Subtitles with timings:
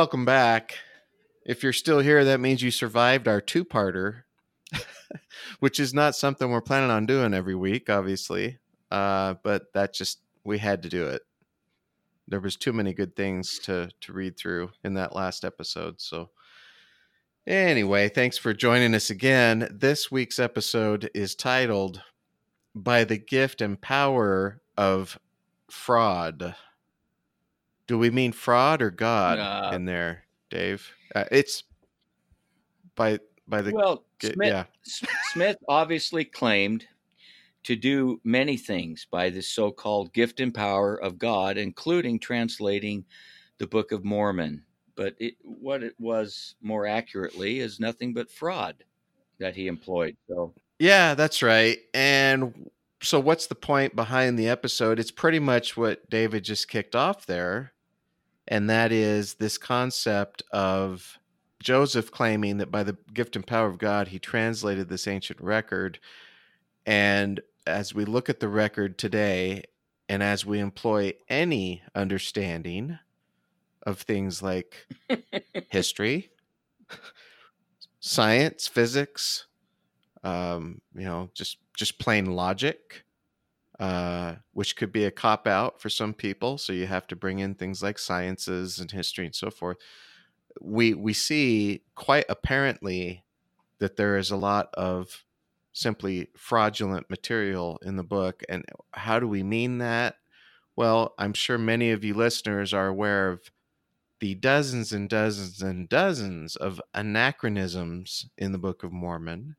[0.00, 0.78] welcome back.
[1.44, 4.22] If you're still here, that means you survived our two parter,
[5.60, 8.56] which is not something we're planning on doing every week, obviously.
[8.90, 11.20] Uh, but that just, we had to do it.
[12.28, 16.00] There was too many good things to, to read through in that last episode.
[16.00, 16.30] So,
[17.46, 19.68] anyway, thanks for joining us again.
[19.70, 22.00] This week's episode is titled
[22.74, 25.18] By the Gift and Power of
[25.70, 26.54] Fraud.
[27.90, 30.92] Do we mean fraud or God Uh, in there, Dave?
[31.12, 31.64] Uh, it's
[32.94, 33.18] by
[33.48, 34.66] by the well, Smith, yeah.
[35.32, 36.86] Smith obviously claimed
[37.64, 43.04] to do many things by the so called gift and power of God, including translating
[43.58, 44.64] the Book of Mormon.
[44.94, 48.84] But it, what it was more accurately is nothing but fraud
[49.40, 50.16] that he employed.
[50.28, 51.78] So, Yeah, that's right.
[51.92, 52.70] And
[53.02, 55.00] so what's the point behind the episode?
[55.00, 57.72] It's pretty much what David just kicked off there.
[58.50, 61.18] And that is this concept of
[61.62, 66.00] Joseph claiming that by the gift and power of God, he translated this ancient record.
[66.84, 69.64] And as we look at the record today,
[70.08, 72.98] and as we employ any understanding
[73.84, 74.74] of things like
[75.68, 76.30] history,
[78.00, 79.46] science, physics,
[80.24, 83.04] um, you know, just just plain logic,
[83.80, 86.58] uh, which could be a cop out for some people.
[86.58, 89.78] So you have to bring in things like sciences and history and so forth.
[90.60, 93.24] We we see quite apparently
[93.78, 95.24] that there is a lot of
[95.72, 98.42] simply fraudulent material in the book.
[98.50, 100.16] And how do we mean that?
[100.76, 103.50] Well, I'm sure many of you listeners are aware of
[104.18, 109.56] the dozens and dozens and dozens of anachronisms in the Book of Mormon.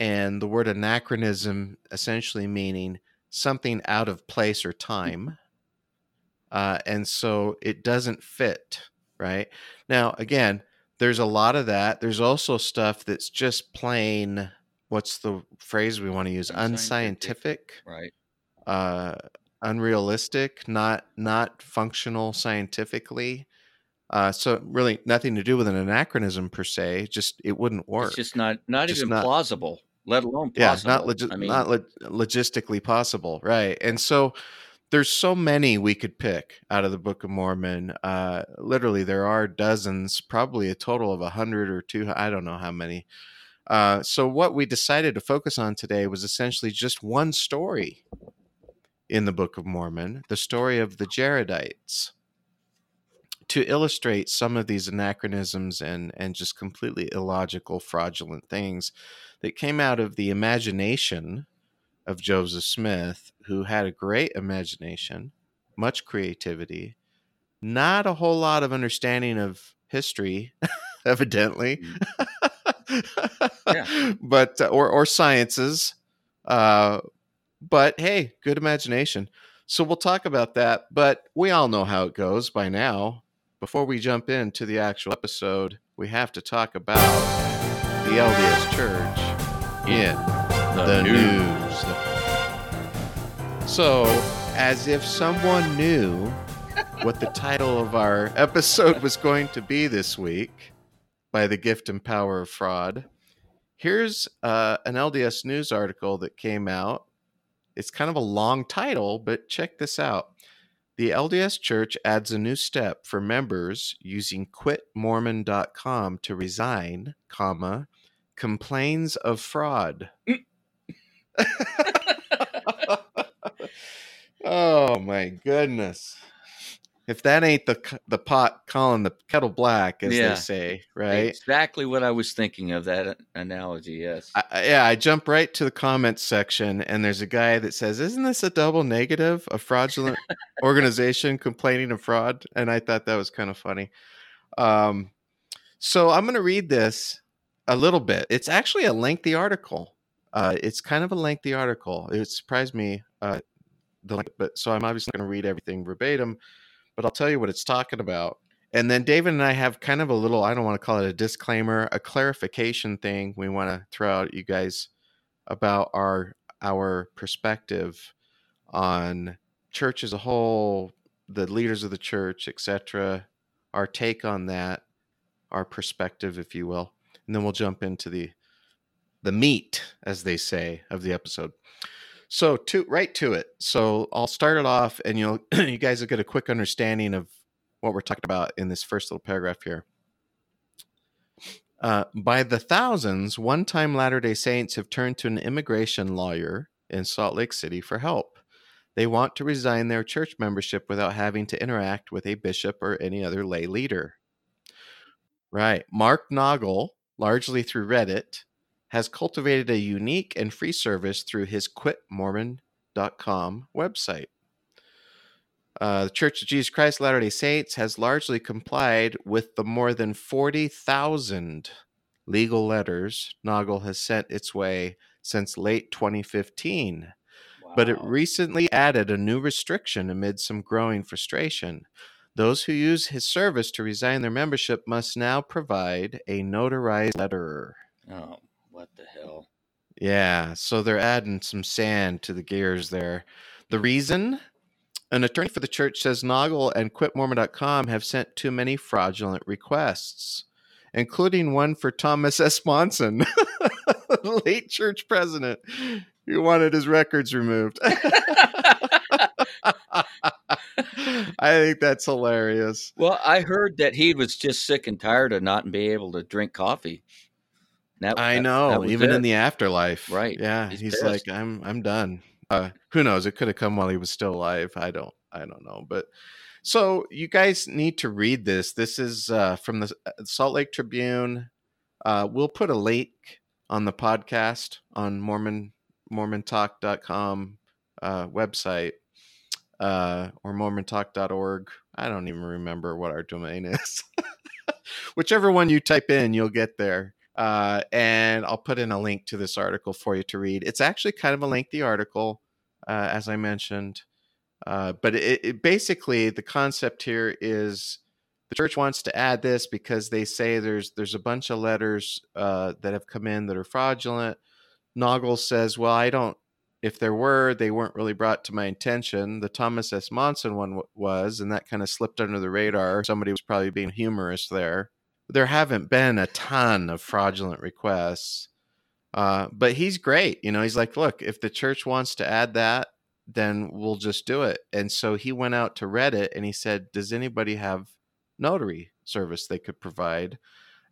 [0.00, 2.98] And the word anachronism essentially meaning
[3.30, 5.38] something out of place or time.
[6.52, 8.80] Uh, and so it doesn't fit,
[9.18, 9.48] right?
[9.88, 10.62] Now, again,
[10.98, 12.00] there's a lot of that.
[12.00, 14.50] There's also stuff that's just plain,
[14.88, 16.50] what's the phrase we want to use?
[16.50, 17.72] Unscientific.
[17.86, 18.12] Unscientific right.
[18.66, 19.14] uh,
[19.62, 23.46] unrealistic, not not functional scientifically.
[24.10, 27.06] Uh, so really nothing to do with an anachronism per se.
[27.10, 28.08] Just it wouldn't work.
[28.08, 30.90] It's just not, not Just even not- plausible, let alone yeah, possible.
[30.90, 33.78] not legi- I mean, not lo- logistically possible, right?
[33.80, 34.34] And so
[34.90, 37.92] there's so many we could pick out of the Book of Mormon.
[38.02, 42.12] Uh, literally, there are dozens, probably a total of a hundred or two.
[42.14, 43.06] I don't know how many.
[43.68, 48.04] Uh, so what we decided to focus on today was essentially just one story
[49.08, 52.10] in the Book of Mormon, the story of the Jaredites,
[53.48, 58.90] to illustrate some of these anachronisms and and just completely illogical, fraudulent things
[59.40, 61.46] that came out of the imagination
[62.06, 65.32] of Joseph Smith, who had a great imagination,
[65.76, 66.96] much creativity,
[67.62, 70.52] not a whole lot of understanding of history,
[71.06, 71.82] evidently,
[73.66, 74.14] Yeah.
[74.20, 75.94] but uh, or or sciences,
[76.44, 77.00] uh,
[77.60, 79.28] but hey, good imagination.
[79.66, 83.22] So we'll talk about that, but we all know how it goes by now.
[83.60, 87.59] Before we jump into the actual episode, we have to talk about
[88.10, 89.20] the LDS Church
[89.88, 90.16] in
[90.74, 91.84] the, news.
[93.70, 94.04] So,
[94.56, 96.26] as if someone knew
[97.02, 100.72] what the title of our episode was going to be this week
[101.30, 103.04] by the gift and power of fraud,
[103.76, 107.04] here's uh, an LDS news article that came out.
[107.76, 110.32] It's kind of a long title, but check this out.
[110.96, 117.86] The LDS Church adds a new step for members using quitmormon.com to resign, comma,
[118.40, 120.08] complains of fraud.
[124.44, 126.16] oh my goodness.
[127.06, 130.30] If that ain't the the pot calling the kettle black as Yeah.
[130.30, 131.28] they say, right?
[131.28, 133.94] Exactly what I was thinking of that analogy.
[133.94, 134.30] Yes.
[134.34, 137.98] I, yeah, I jump right to the comments section, and there's a guy that says,
[138.00, 139.46] "Isn't this a double negative?
[139.50, 140.18] A fraudulent
[140.62, 143.90] organization complaining of fraud?" And I thought that was kind of funny.
[144.56, 145.10] Um,
[145.80, 147.19] so I'm going to read this
[147.70, 148.26] a little bit.
[148.28, 149.94] It's actually a lengthy article.
[150.32, 152.08] Uh, it's kind of a lengthy article.
[152.12, 153.02] It surprised me.
[153.22, 153.40] Uh,
[154.04, 156.36] the but so I'm obviously going to read everything verbatim,
[156.96, 158.38] but I'll tell you what it's talking about.
[158.72, 160.98] And then David and I have kind of a little, I don't want to call
[160.98, 164.88] it a disclaimer, a clarification thing we want to throw out at you guys
[165.46, 168.14] about our our perspective
[168.70, 169.38] on
[169.70, 170.92] church as a whole,
[171.28, 173.26] the leaders of the church, etc.,
[173.72, 174.82] our take on that,
[175.52, 176.92] our perspective, if you will.
[177.30, 178.32] And then we'll jump into the
[179.22, 181.52] the meat, as they say, of the episode.
[182.28, 183.46] So to right to it.
[183.60, 187.28] So I'll start it off, and you'll you guys will get a quick understanding of
[187.82, 189.84] what we're talking about in this first little paragraph here.
[191.80, 196.68] Uh, by the thousands, one time Latter day Saints have turned to an immigration lawyer
[196.88, 198.40] in Salt Lake City for help.
[198.96, 203.00] They want to resign their church membership without having to interact with a bishop or
[203.00, 204.14] any other lay leader.
[205.52, 205.84] Right.
[205.92, 206.88] Mark Naugle,
[207.20, 208.44] largely through Reddit,
[208.88, 214.26] has cultivated a unique and free service through his quitmormon.com website.
[215.80, 219.94] Uh, the Church of Jesus Christ Latter day Saints has largely complied with the more
[219.94, 221.70] than 40,000
[222.26, 227.12] legal letters Naugle has sent its way since late 2015.
[227.62, 227.72] Wow.
[227.76, 231.84] But it recently added a new restriction amid some growing frustration.
[232.36, 237.76] Those who use his service to resign their membership must now provide a notarized letter.
[238.10, 238.36] Oh,
[238.70, 239.48] what the hell?
[240.00, 243.24] Yeah, so they're adding some sand to the gears there.
[243.68, 244.40] The reason
[245.12, 250.44] an attorney for the church says Naugle and QuitMormon.com have sent too many fraudulent requests,
[250.94, 252.64] including one for Thomas S.
[252.64, 253.26] Monson,
[254.46, 255.58] late church president,
[256.26, 257.80] who wanted his records removed.
[261.38, 262.92] I think that's hilarious.
[262.96, 266.22] Well, I heard that he was just sick and tired of not being able to
[266.22, 267.02] drink coffee.
[268.00, 269.16] That, I know, that even it.
[269.16, 270.10] in the afterlife.
[270.10, 270.38] Right.
[270.40, 270.70] Yeah.
[270.70, 272.22] He's, he's like, I'm I'm done.
[272.48, 273.26] Uh, who knows?
[273.26, 274.72] It could have come while he was still alive.
[274.76, 275.14] I don't.
[275.32, 275.84] I don't know.
[275.88, 276.06] But
[276.62, 278.72] so you guys need to read this.
[278.72, 281.50] This is uh, from the uh, Salt Lake Tribune.
[282.04, 283.10] Uh, we'll put a link
[283.68, 285.72] on the podcast on Mormon
[286.12, 287.58] MormonTalk.com
[288.02, 288.92] uh, website
[289.80, 291.70] uh, or MormonTalk.org.
[291.96, 294.04] I don't even remember what our domain is.
[295.14, 297.14] Whichever one you type in, you'll get there.
[297.36, 300.62] Uh, and I'll put in a link to this article for you to read.
[300.64, 302.42] It's actually kind of a lengthy article,
[302.86, 304.02] uh, as I mentioned,
[304.66, 307.98] uh, but it, it, basically the concept here is
[308.50, 312.20] the church wants to add this because they say there's there's a bunch of letters
[312.36, 314.36] uh, that have come in that are fraudulent.
[314.98, 316.36] Naugle says, "Well, I don't.
[316.82, 319.40] If there were, they weren't really brought to my attention.
[319.40, 320.10] The Thomas S.
[320.10, 323.04] Monson one w- was, and that kind of slipped under the radar.
[323.04, 324.90] Somebody was probably being humorous there."
[325.32, 328.48] there haven't been a ton of fraudulent requests.
[329.12, 330.38] Uh, but he's great.
[330.42, 332.88] You know, he's like, look, if the church wants to add that,
[333.26, 334.60] then we'll just do it.
[334.72, 337.88] And so he went out to Reddit and he said, does anybody have
[338.38, 340.38] notary service they could provide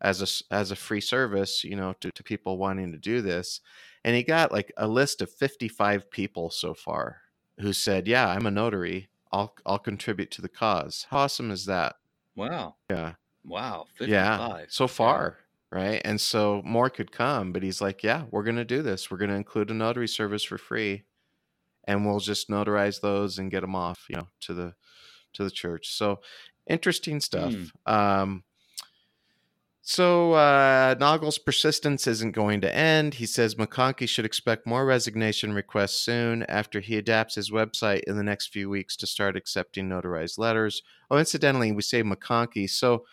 [0.00, 3.60] as a as a free service, you know, to, to people wanting to do this?
[4.08, 7.20] And he got like a list of 55 people so far
[7.60, 9.10] who said, yeah, I'm a notary.
[9.30, 11.06] I'll I'll contribute to the cause.
[11.10, 11.96] How awesome is that?
[12.34, 12.76] Wow.
[12.90, 13.16] Yeah.
[13.44, 14.10] Wow, 55.
[14.10, 15.36] Yeah, so far,
[15.70, 15.78] yeah.
[15.78, 16.02] right?
[16.06, 19.10] And so more could come, but he's like, yeah, we're going to do this.
[19.10, 21.02] We're going to include a notary service for free
[21.86, 24.74] and we'll just notarize those and get them off, you know, to the
[25.34, 25.94] to the church.
[25.94, 26.20] So
[26.66, 27.52] interesting stuff.
[27.52, 27.92] Mm.
[27.92, 28.44] Um
[29.88, 33.14] so uh, Naugle's persistence isn't going to end.
[33.14, 38.18] He says McConkie should expect more resignation requests soon after he adapts his website in
[38.18, 40.82] the next few weeks to start accepting notarized letters.
[41.10, 42.68] Oh, incidentally, we say McConkie.
[42.68, 43.06] So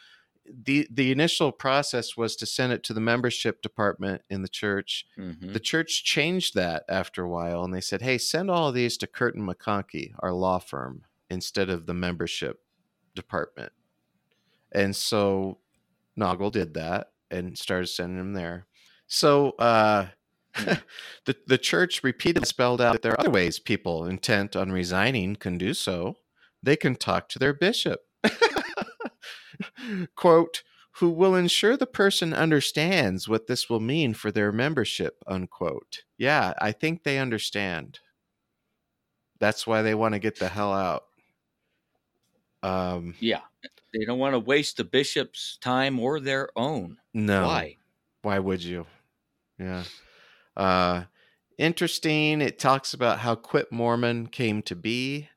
[0.66, 5.08] the the initial process was to send it to the membership department in the church.
[5.18, 5.54] Mm-hmm.
[5.54, 8.98] The church changed that after a while, and they said, "Hey, send all of these
[8.98, 12.60] to Kirton McConkie, our law firm, instead of the membership
[13.16, 13.72] department."
[14.74, 15.60] And so
[16.20, 18.68] Naugle did that and started sending them there.
[19.08, 20.08] So uh,
[20.56, 25.36] the the church repeatedly spelled out that there are other ways people intent on resigning
[25.36, 26.18] can do so.
[26.64, 28.02] They can talk to their bishop.
[30.16, 30.64] quote,
[31.00, 36.04] who will ensure the person understands what this will mean for their membership, unquote.
[36.18, 38.00] Yeah, I think they understand.
[39.40, 41.04] That's why they want to get the hell out.
[42.64, 43.42] Um, yeah,
[43.94, 46.98] they don't want to waste the bishop's time or their own.
[47.14, 47.46] No.
[47.46, 47.78] Why?
[48.22, 48.86] Why would you?
[49.60, 49.84] Yeah.
[50.56, 51.04] Uh,
[51.58, 52.42] interesting.
[52.42, 55.30] It talks about how Quit Mormon came to be,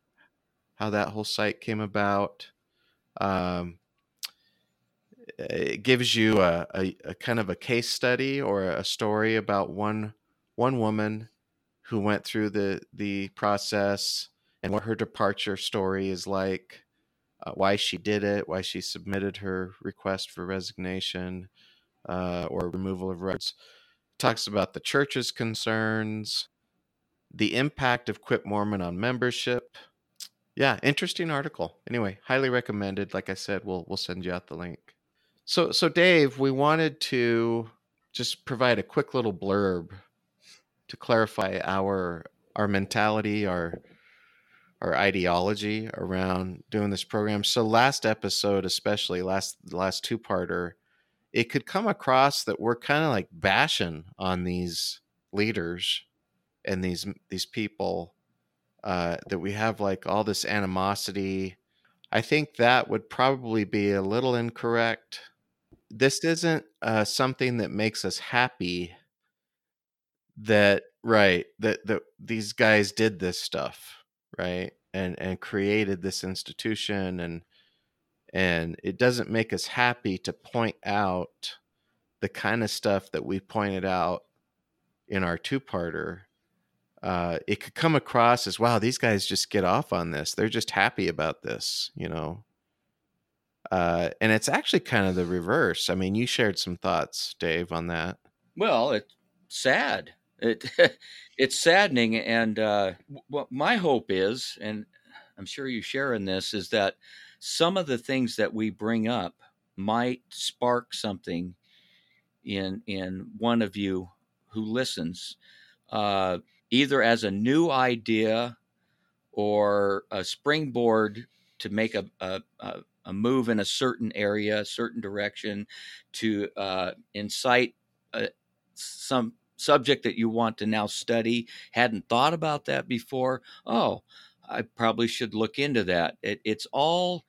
[0.76, 2.50] how that whole site came about.
[3.20, 3.78] Um,
[5.38, 9.70] it gives you a, a, a, kind of a case study or a story about
[9.70, 10.14] one
[10.56, 11.28] one woman
[11.82, 14.28] who went through the the process
[14.62, 16.82] and what her departure story is like,
[17.48, 21.48] uh, why she did it, why she submitted her request for resignation
[22.08, 23.54] uh, or removal of records.
[24.18, 26.48] Talks about the church's concerns,
[27.32, 29.76] the impact of Quit Mormon on membership.
[30.56, 31.76] Yeah, interesting article.
[31.88, 33.14] Anyway, highly recommended.
[33.14, 34.94] Like I said, we'll we'll send you out the link.
[35.44, 37.70] So, so Dave, we wanted to
[38.12, 39.90] just provide a quick little blurb
[40.88, 42.26] to clarify our
[42.56, 43.80] our mentality, our
[44.80, 47.42] our ideology around doing this program.
[47.42, 50.72] So last episode, especially last last two parter,
[51.32, 55.00] it could come across that we're kind of like bashing on these
[55.32, 56.02] leaders
[56.64, 58.14] and these these people
[58.84, 61.56] uh, that we have like all this animosity.
[62.12, 65.20] I think that would probably be a little incorrect.
[65.90, 68.94] This isn't uh, something that makes us happy.
[70.40, 73.97] That right that that these guys did this stuff
[74.38, 77.42] right and and created this institution and
[78.32, 81.56] and it doesn't make us happy to point out
[82.20, 84.24] the kind of stuff that we pointed out
[85.06, 86.20] in our two-parter.
[87.02, 90.34] Uh, it could come across as wow these guys just get off on this.
[90.34, 92.44] They're just happy about this you know?
[93.70, 95.88] Uh, and it's actually kind of the reverse.
[95.90, 98.18] I mean you shared some thoughts dave on that.
[98.56, 99.14] Well it's
[99.48, 100.64] sad it
[101.38, 102.92] it's saddening and uh,
[103.28, 104.86] what my hope is and
[105.38, 106.96] i'm sure you share in this is that
[107.38, 109.34] some of the things that we bring up
[109.76, 111.54] might spark something
[112.44, 114.08] in in one of you
[114.48, 115.36] who listens
[115.90, 116.38] uh,
[116.70, 118.56] either as a new idea
[119.32, 121.26] or a springboard
[121.58, 122.40] to make a, a,
[123.04, 125.66] a move in a certain area, a certain direction,
[126.12, 127.74] to uh, incite
[128.12, 128.26] uh,
[128.74, 131.46] some subject that you want to now study.
[131.72, 133.42] Hadn't thought about that before.
[133.66, 134.02] Oh,
[134.48, 136.16] I probably should look into that.
[136.22, 137.24] It, it's all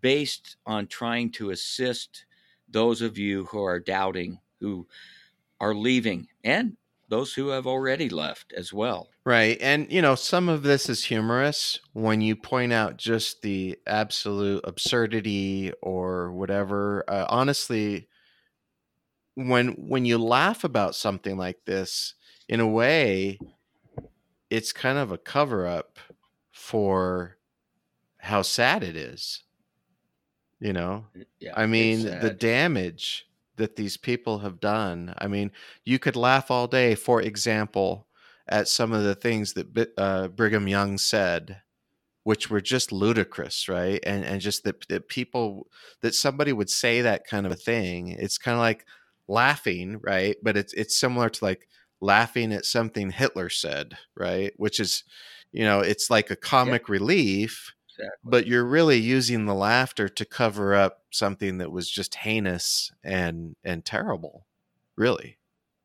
[0.00, 2.26] based on trying to assist
[2.68, 4.86] those of you who are doubting, who
[5.60, 6.76] are leaving, and
[7.08, 9.08] those who have already left as well.
[9.24, 9.56] Right.
[9.60, 14.62] And, you know, some of this is humorous when you point out just the absolute
[14.64, 17.04] absurdity or whatever.
[17.08, 18.08] Uh, honestly,
[19.34, 22.14] when when you laugh about something like this,
[22.48, 23.38] in a way,
[24.50, 25.98] it's kind of a cover up
[26.52, 27.36] for
[28.18, 29.42] how sad it is.
[30.60, 31.06] You know?
[31.40, 31.52] Yeah.
[31.56, 33.26] I mean, the damage
[33.56, 35.14] that these people have done.
[35.18, 35.52] I mean,
[35.84, 38.06] you could laugh all day, for example,
[38.48, 41.62] at some of the things that uh, Brigham Young said,
[42.24, 44.00] which were just ludicrous, right?
[44.04, 45.68] And and just that, that people
[46.00, 48.08] that somebody would say that kind of a thing.
[48.08, 48.86] It's kind of like
[49.28, 50.36] laughing, right?
[50.42, 51.68] But it's it's similar to like
[52.00, 54.52] laughing at something Hitler said, right?
[54.56, 55.04] Which is,
[55.52, 58.18] you know, it's like a comic relief Exactly.
[58.24, 63.56] but you're really using the laughter to cover up something that was just heinous and
[63.64, 64.46] and terrible
[64.96, 65.38] really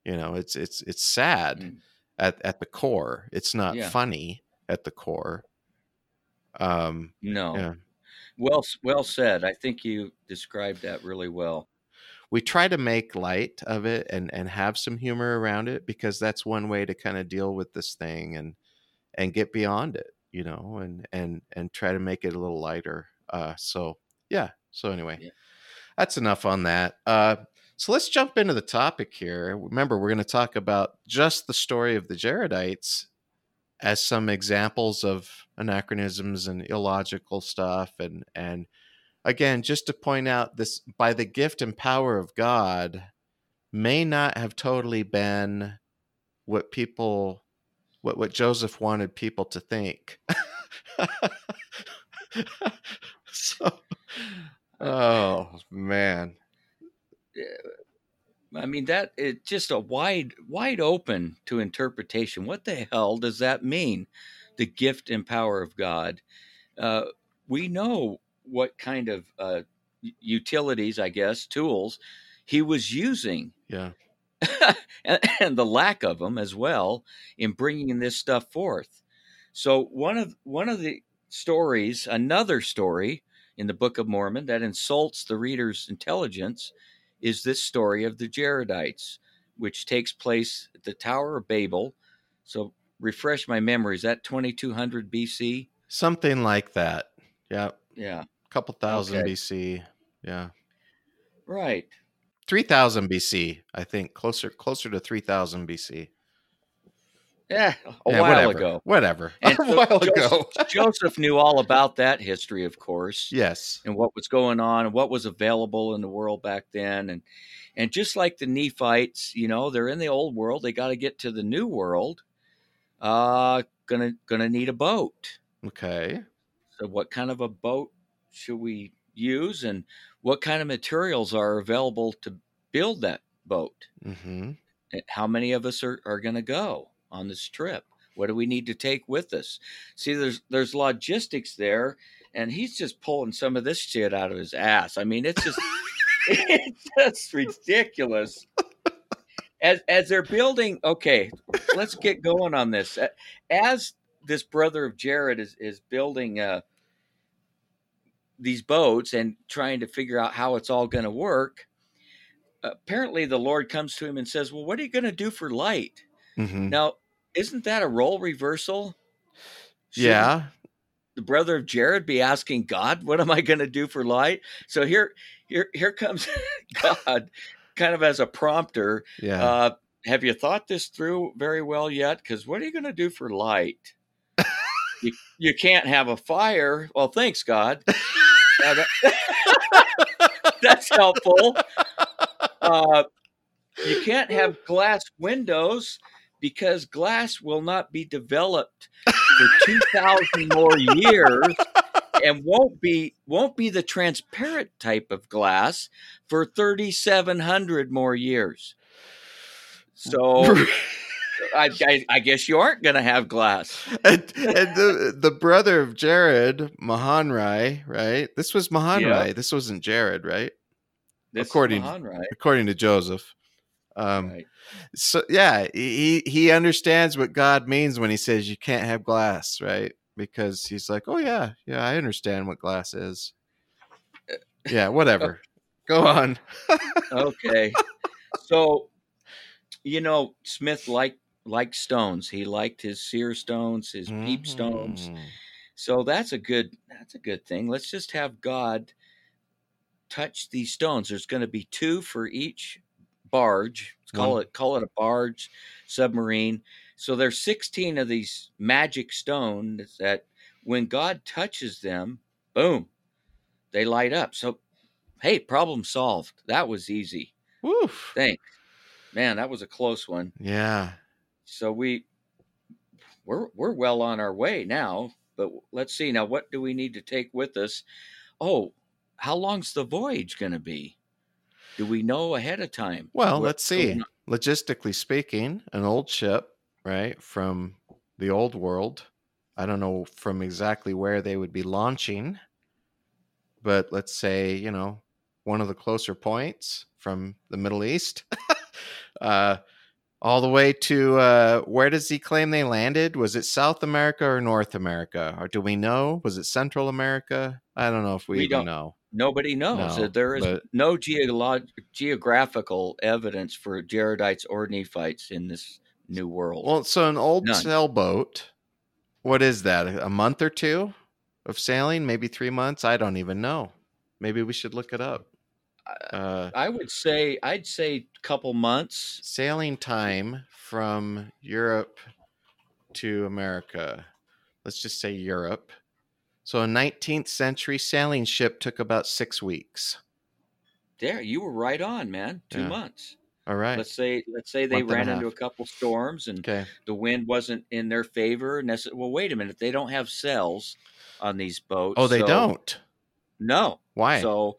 [0.05, 1.81] you know it's it's it's sad Mm.
[2.17, 3.83] at at the core it's not Yeah.
[3.83, 5.43] funny at the core
[6.59, 7.53] um No.
[7.53, 7.73] yeah
[8.37, 9.43] Well, well said.
[9.45, 11.69] I think you described that really well.
[12.31, 16.19] We try to make light of it and and have some humor around it because
[16.19, 18.55] that's one way to kind of deal with this thing and
[19.15, 22.61] and get beyond it you know and and and try to make it a little
[22.61, 23.97] lighter uh so
[24.29, 25.29] yeah so anyway Yeah.
[25.97, 27.37] that's enough on that uh
[27.77, 31.53] so let's jump into the topic here remember we're going to talk about just the
[31.53, 33.05] story of the jaredites
[33.81, 38.65] as some examples of anachronisms and illogical stuff and and
[39.29, 43.03] again just to point out this by the gift and power of god
[43.71, 45.73] may not have totally been
[46.45, 47.43] what people
[48.01, 50.19] what what joseph wanted people to think
[53.31, 53.71] so
[54.81, 56.35] oh man
[58.55, 62.45] I mean that it's just a wide wide open to interpretation.
[62.45, 64.07] What the hell does that mean?
[64.57, 66.21] The gift and power of God.
[66.77, 67.05] Uh,
[67.47, 68.19] we know
[68.49, 69.61] what kind of uh,
[70.01, 71.99] utilities, I guess, tools
[72.45, 73.91] he was using, yeah
[75.05, 77.03] and, and the lack of them as well
[77.37, 79.03] in bringing this stuff forth.
[79.53, 83.23] So one of one of the stories, another story
[83.57, 86.71] in the Book of Mormon that insults the reader's intelligence,
[87.21, 89.19] is this story of the Jaredites,
[89.57, 91.93] which takes place at the Tower of Babel.
[92.45, 93.95] So refresh my memory.
[93.95, 95.67] Is that 2200 BC?
[95.89, 97.07] something like that
[97.51, 98.23] yeah Yeah.
[98.49, 99.31] Couple thousand Okay.
[99.31, 99.83] bc
[100.23, 100.49] yeah
[101.45, 101.89] Right.
[102.47, 106.09] 3000 bc i think closer closer to 3000 bc
[107.49, 107.73] Yeah.
[108.05, 108.83] A Yeah, while whatever, ago.
[108.83, 113.31] whatever And a so while Joseph, ago Joseph knew all about that history, of course.
[113.31, 117.09] yes and what was going on and what was available in the world back then
[117.09, 117.21] and
[117.77, 120.95] and just like the nephites you know they're in the old world they got to
[120.95, 122.23] get to the new world
[123.01, 126.21] uh gonna gonna need a boat okay
[126.77, 127.91] so what kind of a boat
[128.31, 129.83] should we use and
[130.21, 132.35] what kind of materials are available to
[132.71, 134.51] build that boat mm-hmm
[135.07, 138.65] how many of us are, are gonna go on this trip What do we need
[138.67, 139.59] to take with us?
[139.95, 141.97] See, there's there's logistics there,
[142.33, 144.97] and he's just pulling some of this shit out of his ass.
[144.97, 145.59] I mean, it's just
[146.27, 148.45] it's just ridiculous.
[149.61, 151.29] As as they're building, okay,
[151.75, 152.97] let's get going on this.
[153.49, 153.93] As
[154.25, 156.61] this brother of Jared is is building uh,
[158.39, 161.67] these boats and trying to figure out how it's all going to work.
[162.63, 165.29] Apparently, the Lord comes to him and says, "Well, what are you going to do
[165.31, 166.03] for light?"
[166.37, 166.69] Mhm.
[166.69, 166.95] Now,
[167.35, 168.95] isn't that a role reversal?
[169.91, 170.43] Shouldn't Yeah.
[171.15, 174.41] the brother of Jared be asking God, "What am I going to do for light?"
[174.67, 175.13] So here,
[175.47, 176.27] here, here comes
[177.05, 177.29] God,
[177.75, 179.03] kind of as a prompter.
[179.21, 179.43] Yeah.
[179.43, 182.17] Uh, have you thought this through very well yet?
[182.19, 183.93] Because what are you going to do for light?
[185.03, 186.89] you, you can't have a fire.
[186.93, 187.83] Well, thanks, God.
[188.65, 189.13] Uh, that-
[190.61, 191.55] that's helpful.
[192.61, 193.03] Uh,
[193.85, 195.99] you can't have glass windows
[196.39, 201.55] because glass will not be developed for 2000 more years
[202.25, 205.89] and won't be won't be the transparent type of glass
[206.29, 208.75] for 3700 more years
[209.93, 210.55] so
[211.55, 215.81] I, I, I guess you aren't going to have glass and, and the the brother
[215.81, 218.29] of Jared, Mahonri, right?
[218.35, 219.33] This was Mahonri.
[219.35, 220.51] This wasn't Jared, right?
[221.33, 221.83] this According-
[222.31, 223.33] According to Joseph.
[223.95, 224.45] Um, right.
[224.95, 229.59] so yeah, he he understands what God means when he says you can't have glass,
[229.61, 229.91] right?
[230.15, 233.33] Because he's like, oh yeah, yeah, I understand what glass is.
[234.69, 235.39] Yeah, whatever.
[235.87, 236.37] Go on.
[237.11, 237.71] okay
[238.41, 238.89] so
[239.83, 241.19] you know smith liked
[241.49, 245.19] liked stones he liked his seer stones his peep stones Mhm.
[245.75, 247.69] So that's a good that's a good thing.
[247.69, 248.91] Let's just have God
[250.09, 251.07] touch these stones.
[251.09, 252.81] There's going to be two for each
[253.31, 253.95] barge.
[254.01, 255.49] Let's call One- it call it a barge
[255.87, 256.63] submarine.
[256.97, 260.25] So there's 16 of these magic stones that
[260.63, 262.19] when God touches them,
[262.53, 262.89] boom,
[263.71, 264.35] they light up.
[264.35, 264.59] So
[265.21, 266.41] hey, problem solved.
[266.47, 267.33] That was easy.
[267.61, 268.11] Woof.
[268.15, 268.43] Thanks.
[269.13, 270.33] Man, that was a close one.
[270.39, 270.93] Yeah.
[271.49, 272.05] So we
[273.25, 276.93] we're we're well on our way now, but let's see now what do we need
[276.93, 277.83] to take with us?
[278.39, 278.73] Oh,
[279.17, 280.97] how long's the voyage going to be?
[281.77, 283.09] Do we know ahead of time?
[283.13, 284.01] Well, let's see.
[284.29, 286.49] Logistically speaking, an old ship,
[286.83, 287.75] right, from
[288.17, 289.03] the old world.
[289.57, 292.39] I don't know from exactly where they would be launching,
[293.61, 295.01] but let's say, you know,
[295.43, 298.23] one of the closer points from the Middle East.
[299.21, 299.57] uh,
[300.21, 303.15] all the way to uh, where does he claim they landed?
[303.15, 305.35] Was it South America or North America?
[305.39, 306.21] Or do we know?
[306.23, 307.61] Was it Central America?
[307.75, 308.95] I don't know if we, We don't- know.
[309.11, 309.97] Nobody knows.
[309.97, 315.79] No, Uh, there is but- no geolog- geographical evidence for Jaredites or Nephites in this
[316.07, 316.63] new world.
[316.67, 317.55] Well, so an old None.
[317.55, 318.51] sailboat,
[319.23, 319.87] what is that?
[319.87, 320.93] A month or two
[321.45, 322.05] of sailing?
[322.05, 322.83] Maybe three months?
[322.85, 323.71] I don't even know.
[324.19, 325.27] Maybe we should look it up.
[326.13, 329.19] Uh, I would say I'd say a couple months.
[329.23, 331.99] sailing time from Europe
[332.93, 334.05] to America.
[334.65, 335.71] Let's just say Europe.
[336.43, 339.99] So a 19th century sailing ship took about six weeks.
[340.99, 342.41] There, you were right on, man.
[342.49, 342.67] Two Yeah.
[342.67, 343.15] months.
[343.47, 343.77] All right.
[343.77, 346.65] Let's say let's say they Month and a ran into a couple storms and Okay.
[346.85, 348.61] the wind wasn't in their favor.
[348.61, 349.57] Necess- well, wait a minute.
[349.59, 350.77] They don't have sails
[351.21, 351.95] on these boats.
[351.97, 352.79] Oh, they so- don't.
[353.39, 353.79] No.
[353.93, 354.21] Why?
[354.21, 354.57] So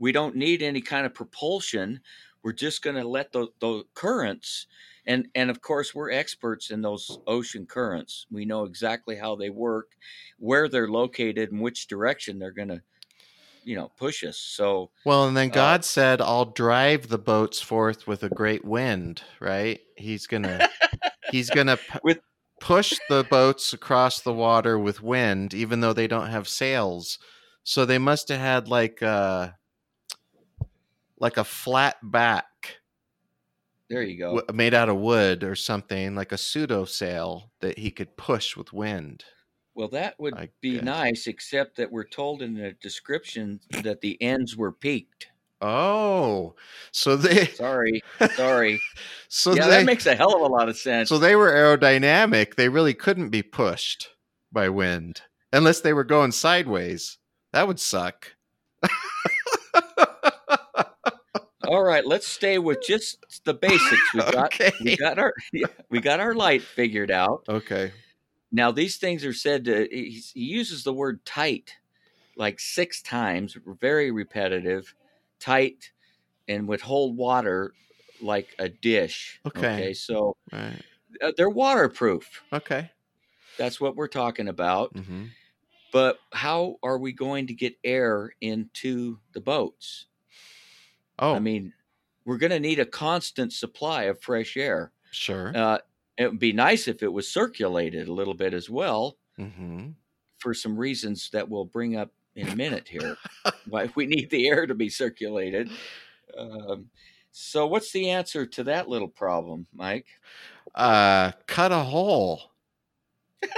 [0.00, 2.00] we don't need any kind of propulsion.
[2.42, 4.66] We're just going to let the, the currents,
[5.06, 8.26] and and of course we're experts in those ocean currents.
[8.32, 9.92] We know exactly how they work,
[10.38, 12.82] where they're located, and which direction they're going to,
[13.62, 14.38] you know, push us.
[14.38, 18.64] So Well, and then Uh, God said, "I'll drive the boats forth with a great
[18.64, 19.80] wind." Right?
[19.98, 20.66] He's gonna,
[21.30, 22.20] he's gonna p- With-
[22.58, 27.18] push the boats across the water with wind, even though they don't have sails.
[27.64, 29.56] So they must have had like a,
[31.20, 32.46] like a flat back
[33.90, 34.36] there you go.
[34.36, 38.56] w- made out of wood or something, like a pseudo sail that he could push
[38.56, 39.24] with wind.
[39.74, 40.84] Well, that would I be guess.
[40.84, 45.28] nice, except that we're told in the description that the ends were peaked.
[45.60, 46.54] Oh,
[46.92, 48.02] so they, Sorry,
[48.34, 48.80] sorry.
[49.28, 51.08] so yeah, they, that makes a hell of a lot of sense.
[51.08, 52.54] So they were aerodynamic.
[52.54, 54.10] They really couldn't be pushed
[54.52, 57.18] by wind unless they were going sideways.
[57.52, 58.36] That would suck.
[61.70, 64.12] All right, let's stay with just the basics.
[64.12, 64.72] We got okay.
[64.80, 65.32] we got our
[65.88, 67.44] we got our light figured out.
[67.48, 67.92] Okay.
[68.50, 69.86] Now these things are said to.
[69.88, 71.76] He, he uses the word tight
[72.36, 74.94] like six times, very repetitive.
[75.38, 75.92] Tight
[76.48, 77.72] and would hold water
[78.20, 79.40] like a dish.
[79.46, 79.60] Okay.
[79.60, 80.82] Okay, so Right.
[81.22, 82.42] uh, they're waterproof.
[82.52, 82.90] Okay.
[83.56, 84.92] That's what we're talking about.
[84.96, 85.26] hmm
[85.92, 90.06] But how are we going to get air into the boats?
[91.20, 91.72] Oh, I mean,
[92.24, 94.92] we're going to need a constant supply of fresh air.
[95.10, 95.52] sure.
[95.54, 95.78] Uh,
[96.16, 99.90] it would be nice if it was circulated a little bit as well hmm
[100.38, 103.16] for some reasons that we'll bring up in a minute here.
[103.68, 105.70] Why we need the air to be circulated.
[106.36, 106.86] Um,
[107.30, 110.06] so, what's the answer to that little problem, Mike?
[110.74, 112.40] Uh, cut a hole.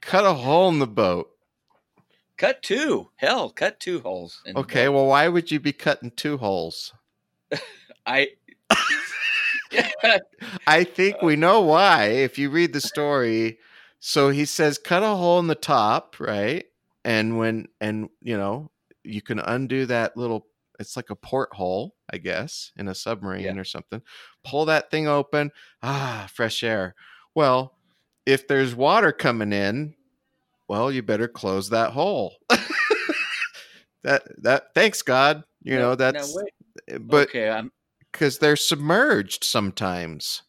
[0.00, 1.30] cut a hole in the boat.
[2.38, 3.10] Cut two.
[3.16, 4.40] Hell, cut two holes.
[4.54, 6.94] Okay, well, why would you be cutting two holes?
[8.06, 8.28] I.
[10.66, 12.04] I think we know why.
[12.04, 13.58] If you read the story,
[13.98, 16.64] so he says, cut a hole in the top, right?
[17.04, 18.70] And when, and you know,
[19.02, 20.46] you can undo that little,
[20.78, 24.00] it's like a porthole, I guess, in a submarine or something.
[24.44, 25.50] Pull that thing open.
[25.82, 26.94] Ah, fresh air.
[27.34, 27.74] Well,
[28.26, 29.94] if there's water coming in,
[30.68, 32.36] well, you better close that hole.
[34.02, 35.44] that, that, thanks, God.
[35.62, 36.52] You Now- know, that's, wait.
[37.08, 37.72] but okay, I'm
[38.12, 40.42] because they're submerged sometimes.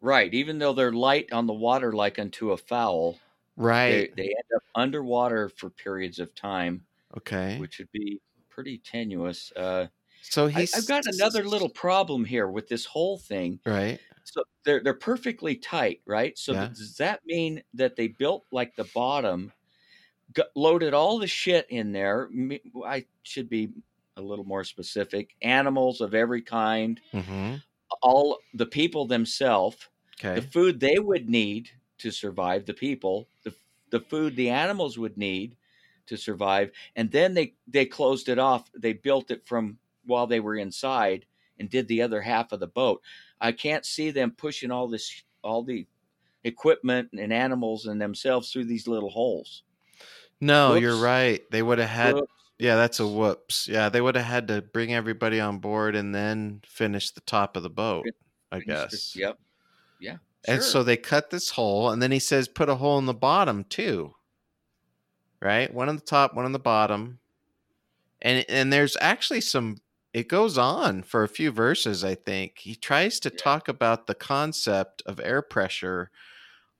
[0.00, 0.32] right.
[0.32, 3.18] Even though they're light on the water, like unto a fowl,
[3.56, 4.14] Right.
[4.16, 6.82] they, they end up underwater for periods of time,
[7.16, 7.58] okay.
[7.58, 9.52] which would be pretty tenuous.
[9.56, 9.86] Uh,
[10.22, 13.58] So I, he's I've got another little problem here with this whole thing.
[13.66, 13.98] right.
[14.34, 16.36] So they're they're perfectly tight, right?
[16.38, 16.70] So Yeah.
[16.74, 19.52] does that mean that they built like the bottom,
[20.32, 22.30] got, loaded all the shit in there?
[22.86, 23.70] I should be
[24.16, 25.36] a little more specific.
[25.42, 27.58] Animals of every kind, Mm-hmm.
[28.02, 30.34] all the people themselves, Okay.
[30.34, 33.54] the food they would need to survive, the people, the
[33.90, 35.56] the food the animals would need
[36.06, 38.70] to survive, and then they they closed it off.
[38.74, 41.26] They built it from while they were inside
[41.58, 43.02] and did the other half of the boat.
[43.40, 45.86] I can't see them pushing all this all the
[46.44, 49.62] equipment and animals and themselves through these little holes.
[50.40, 51.42] no, you're right.
[51.50, 52.14] They would have had.
[52.14, 52.32] Whoops.
[52.58, 53.68] Yeah, that's a whoops.
[53.68, 57.56] Yeah, they would have had to bring everybody on board and then finish the top
[57.56, 58.06] of the boat.
[58.50, 59.14] I guess.
[59.14, 59.38] Yep.
[60.00, 60.16] Yeah.
[60.46, 60.70] And sure.
[60.70, 63.64] so they cut this hole, and then he says, put a hole in the bottom
[63.64, 64.14] too.
[65.40, 67.20] Right, one on the top, one on the bottom,
[68.20, 69.76] and and there's actually some.
[70.18, 72.02] It goes on for a few verses.
[72.04, 73.36] I think he tries to Yeah.
[73.36, 76.10] talk about the concept of air pressure,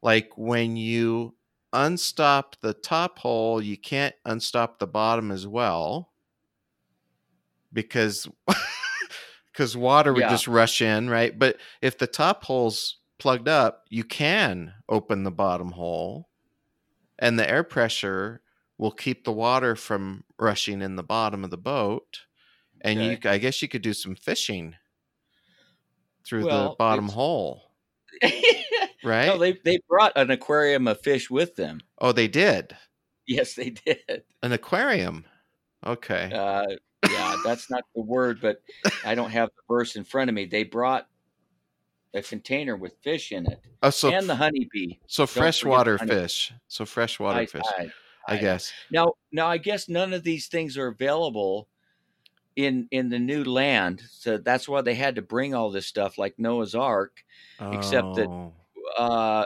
[0.03, 1.37] like when you
[1.73, 6.13] unstop the top hole, you can't unstop the bottom as well,
[7.73, 8.29] because
[9.53, 10.29] because water would Yeah.
[10.29, 11.39] just rush in, right?
[11.39, 16.29] But if the top hole's plugged up, you can open the bottom hole,
[17.19, 18.43] and the air pressure
[18.79, 22.23] will keep the water from rushing in the bottom of the boat.
[22.83, 24.75] And you, I guess, you could do some fishing
[26.25, 27.73] through the bottom hole,
[29.05, 29.27] right?
[29.27, 31.81] no, they they brought an aquarium of fish with them.
[32.01, 32.77] oh, they did
[33.27, 34.23] Yes, they did.
[34.43, 35.25] an aquarium.
[35.87, 36.65] Okay, Uh,
[37.11, 38.63] yeah, that's not the word, but
[39.05, 40.45] I don't have the verse in front of me.
[40.47, 41.07] They brought
[42.15, 44.95] a container with fish in it oh, so and the honeybee.
[45.07, 46.53] so the freshwater fish.
[46.69, 47.93] So freshwater I- fish, I-
[48.27, 48.73] I I- guess.
[48.91, 51.69] Now, now I guess none of these things are available
[52.59, 56.19] in in the new land, so that's why they had to bring all this stuff,
[56.19, 57.25] like Noah's Ark.
[57.61, 58.53] Except that- Oh.
[58.97, 59.45] Uh,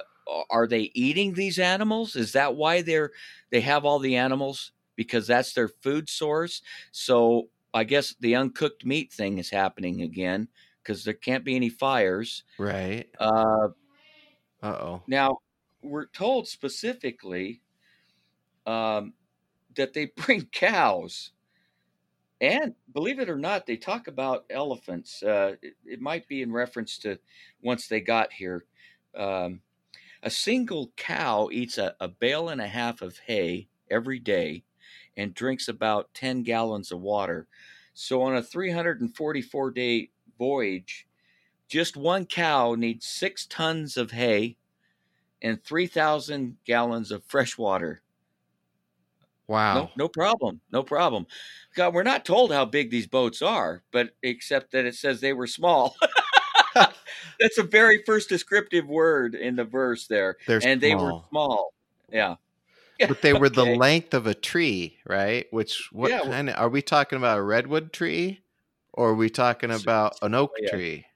[0.51, 2.17] are they eating these animals?
[2.17, 3.11] Is that why they're
[3.51, 6.63] they have all the animals because that's their food source?
[6.93, 10.49] So I guess the uncooked meat thing is happening again
[10.83, 12.45] because there can't be any fires.
[12.59, 13.09] right.
[13.19, 13.69] Uh,
[14.63, 15.03] Uh oh.
[15.07, 15.39] Now,
[15.83, 17.61] we're told specifically
[18.65, 19.13] um,
[19.75, 21.33] that they bring cows.
[22.43, 25.23] And believe it or not, they talk about elephants.
[25.23, 27.19] Uh, it, it might be in reference to
[27.63, 28.65] once they got here.
[29.17, 29.61] Um,
[30.25, 34.65] a single cow eats a, a bale and a half of hay every day
[35.17, 37.47] and drinks about 10 gallons of water.
[37.95, 41.07] So, on a 344 day voyage,
[41.69, 44.57] just one cow needs six tons of hay
[45.41, 48.03] and 3,000 gallons of fresh water.
[49.49, 49.75] Wow.
[49.75, 50.61] No, no problem.
[50.71, 51.27] No problem.
[51.75, 55.33] God, we're not told how big these boats are, but except that it says they
[55.33, 55.97] were small.
[56.75, 60.37] That's the very first descriptive word in the verse there.
[60.47, 61.29] They're and they were small.
[61.31, 61.75] small.
[62.11, 62.37] Yeah.
[63.09, 65.47] but they were the length of a tree, right?
[65.51, 68.43] Which what Yeah, kind of are we talking about a redwood tree
[68.93, 70.71] or are we talking about an oak yeah.
[70.71, 71.07] tree?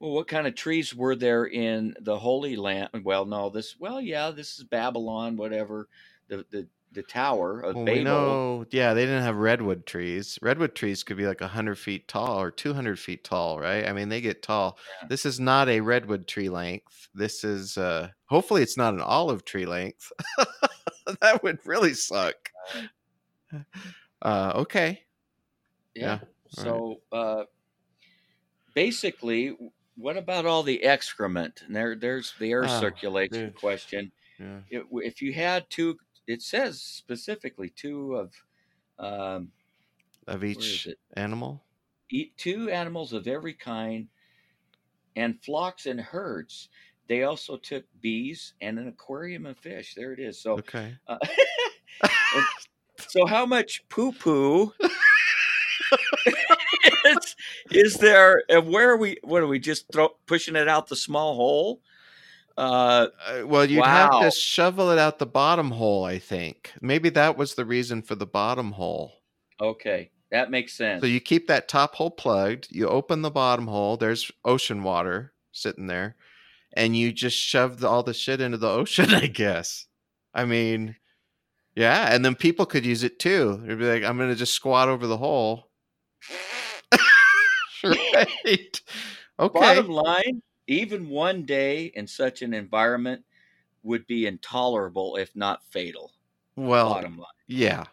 [0.00, 2.88] Well, what kind of trees were there in the Holy Land?
[3.04, 3.76] Well, no, this.
[3.78, 5.88] Well, yeah, this is Babylon, whatever.
[6.28, 8.04] The the the tower of Well, Babel.
[8.04, 10.38] know, yeah, they didn't have redwood trees.
[10.42, 13.86] Redwood trees could be like 100 feet tall or 200 feet tall, right?
[13.88, 14.78] I mean, they get tall.
[15.02, 15.08] Yeah.
[15.08, 17.08] This is not a redwood tree length.
[17.14, 20.12] This is, uh, hopefully, it's not an olive tree length.
[21.20, 22.34] that would really suck.
[24.22, 25.00] Uh, okay.
[25.94, 26.20] Yeah.
[26.20, 27.44] Yeah, So uh,
[28.74, 29.56] basically,
[29.96, 31.62] what about all the excrement?
[31.66, 33.54] And there, there's the air Oh, circulation dude.
[33.56, 34.12] question.
[34.38, 34.60] Yeah.
[34.70, 38.34] It, if you had two, it says specifically two of
[38.98, 39.50] um,
[40.26, 41.64] Of each animal.
[42.10, 44.08] Eat two animals of every kind,
[45.16, 46.68] and flocks and herds.
[47.08, 49.94] They also took bees and an aquarium of fish.
[49.94, 50.40] There it is.
[50.40, 50.96] So, Okay.
[51.08, 51.18] uh,
[52.98, 54.72] so how much poo poo
[57.04, 57.36] is,
[57.70, 58.42] is there?
[58.48, 59.16] And where are we?
[59.22, 61.80] What are we just throw, pushing it out the small hole?
[62.56, 66.72] Uh, Uh, well, you'd have to shovel it out the bottom hole, I think.
[66.80, 69.22] Maybe that was the reason for the bottom hole.
[69.60, 71.00] okay, that makes sense.
[71.00, 75.32] So you keep that top hole plugged, you open the bottom hole, there's ocean water
[75.52, 76.16] sitting there,
[76.74, 79.86] and you just shove the, all the shit into the ocean, I guess.
[80.34, 80.96] I mean,
[81.74, 83.62] yeah, and then people could use it too.
[83.64, 85.70] They'd be like, I'm going to just squat over the hole.
[87.84, 88.80] right.
[89.40, 89.58] Okay.
[89.58, 93.24] Bottom line, even one day in such an environment
[93.82, 96.12] would be intolerable, if not fatal.
[96.56, 97.26] well, Bottom line.
[97.46, 97.84] yeah.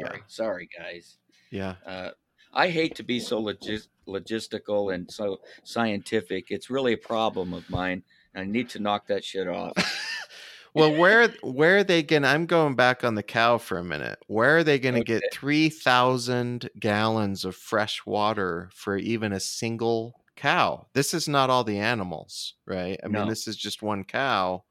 [0.00, 0.06] Yeah.
[0.06, 1.16] Sorry, sorry, guys.
[1.50, 1.74] Yeah.
[1.84, 2.10] Uh,
[2.52, 6.50] I hate to be so logis- logistical and so scientific.
[6.50, 8.02] It's really a problem of mine.
[8.34, 9.72] I need to knock that shit off.
[10.74, 12.24] well, where where are they going?
[12.24, 14.18] I'm going back on the cow for a minute.
[14.28, 19.40] Where are they going to get three thousand gallons of fresh water for even a
[19.40, 20.88] single cow?
[20.94, 22.98] This is not all the animals, right?
[23.04, 24.64] I mean, this is just one cow.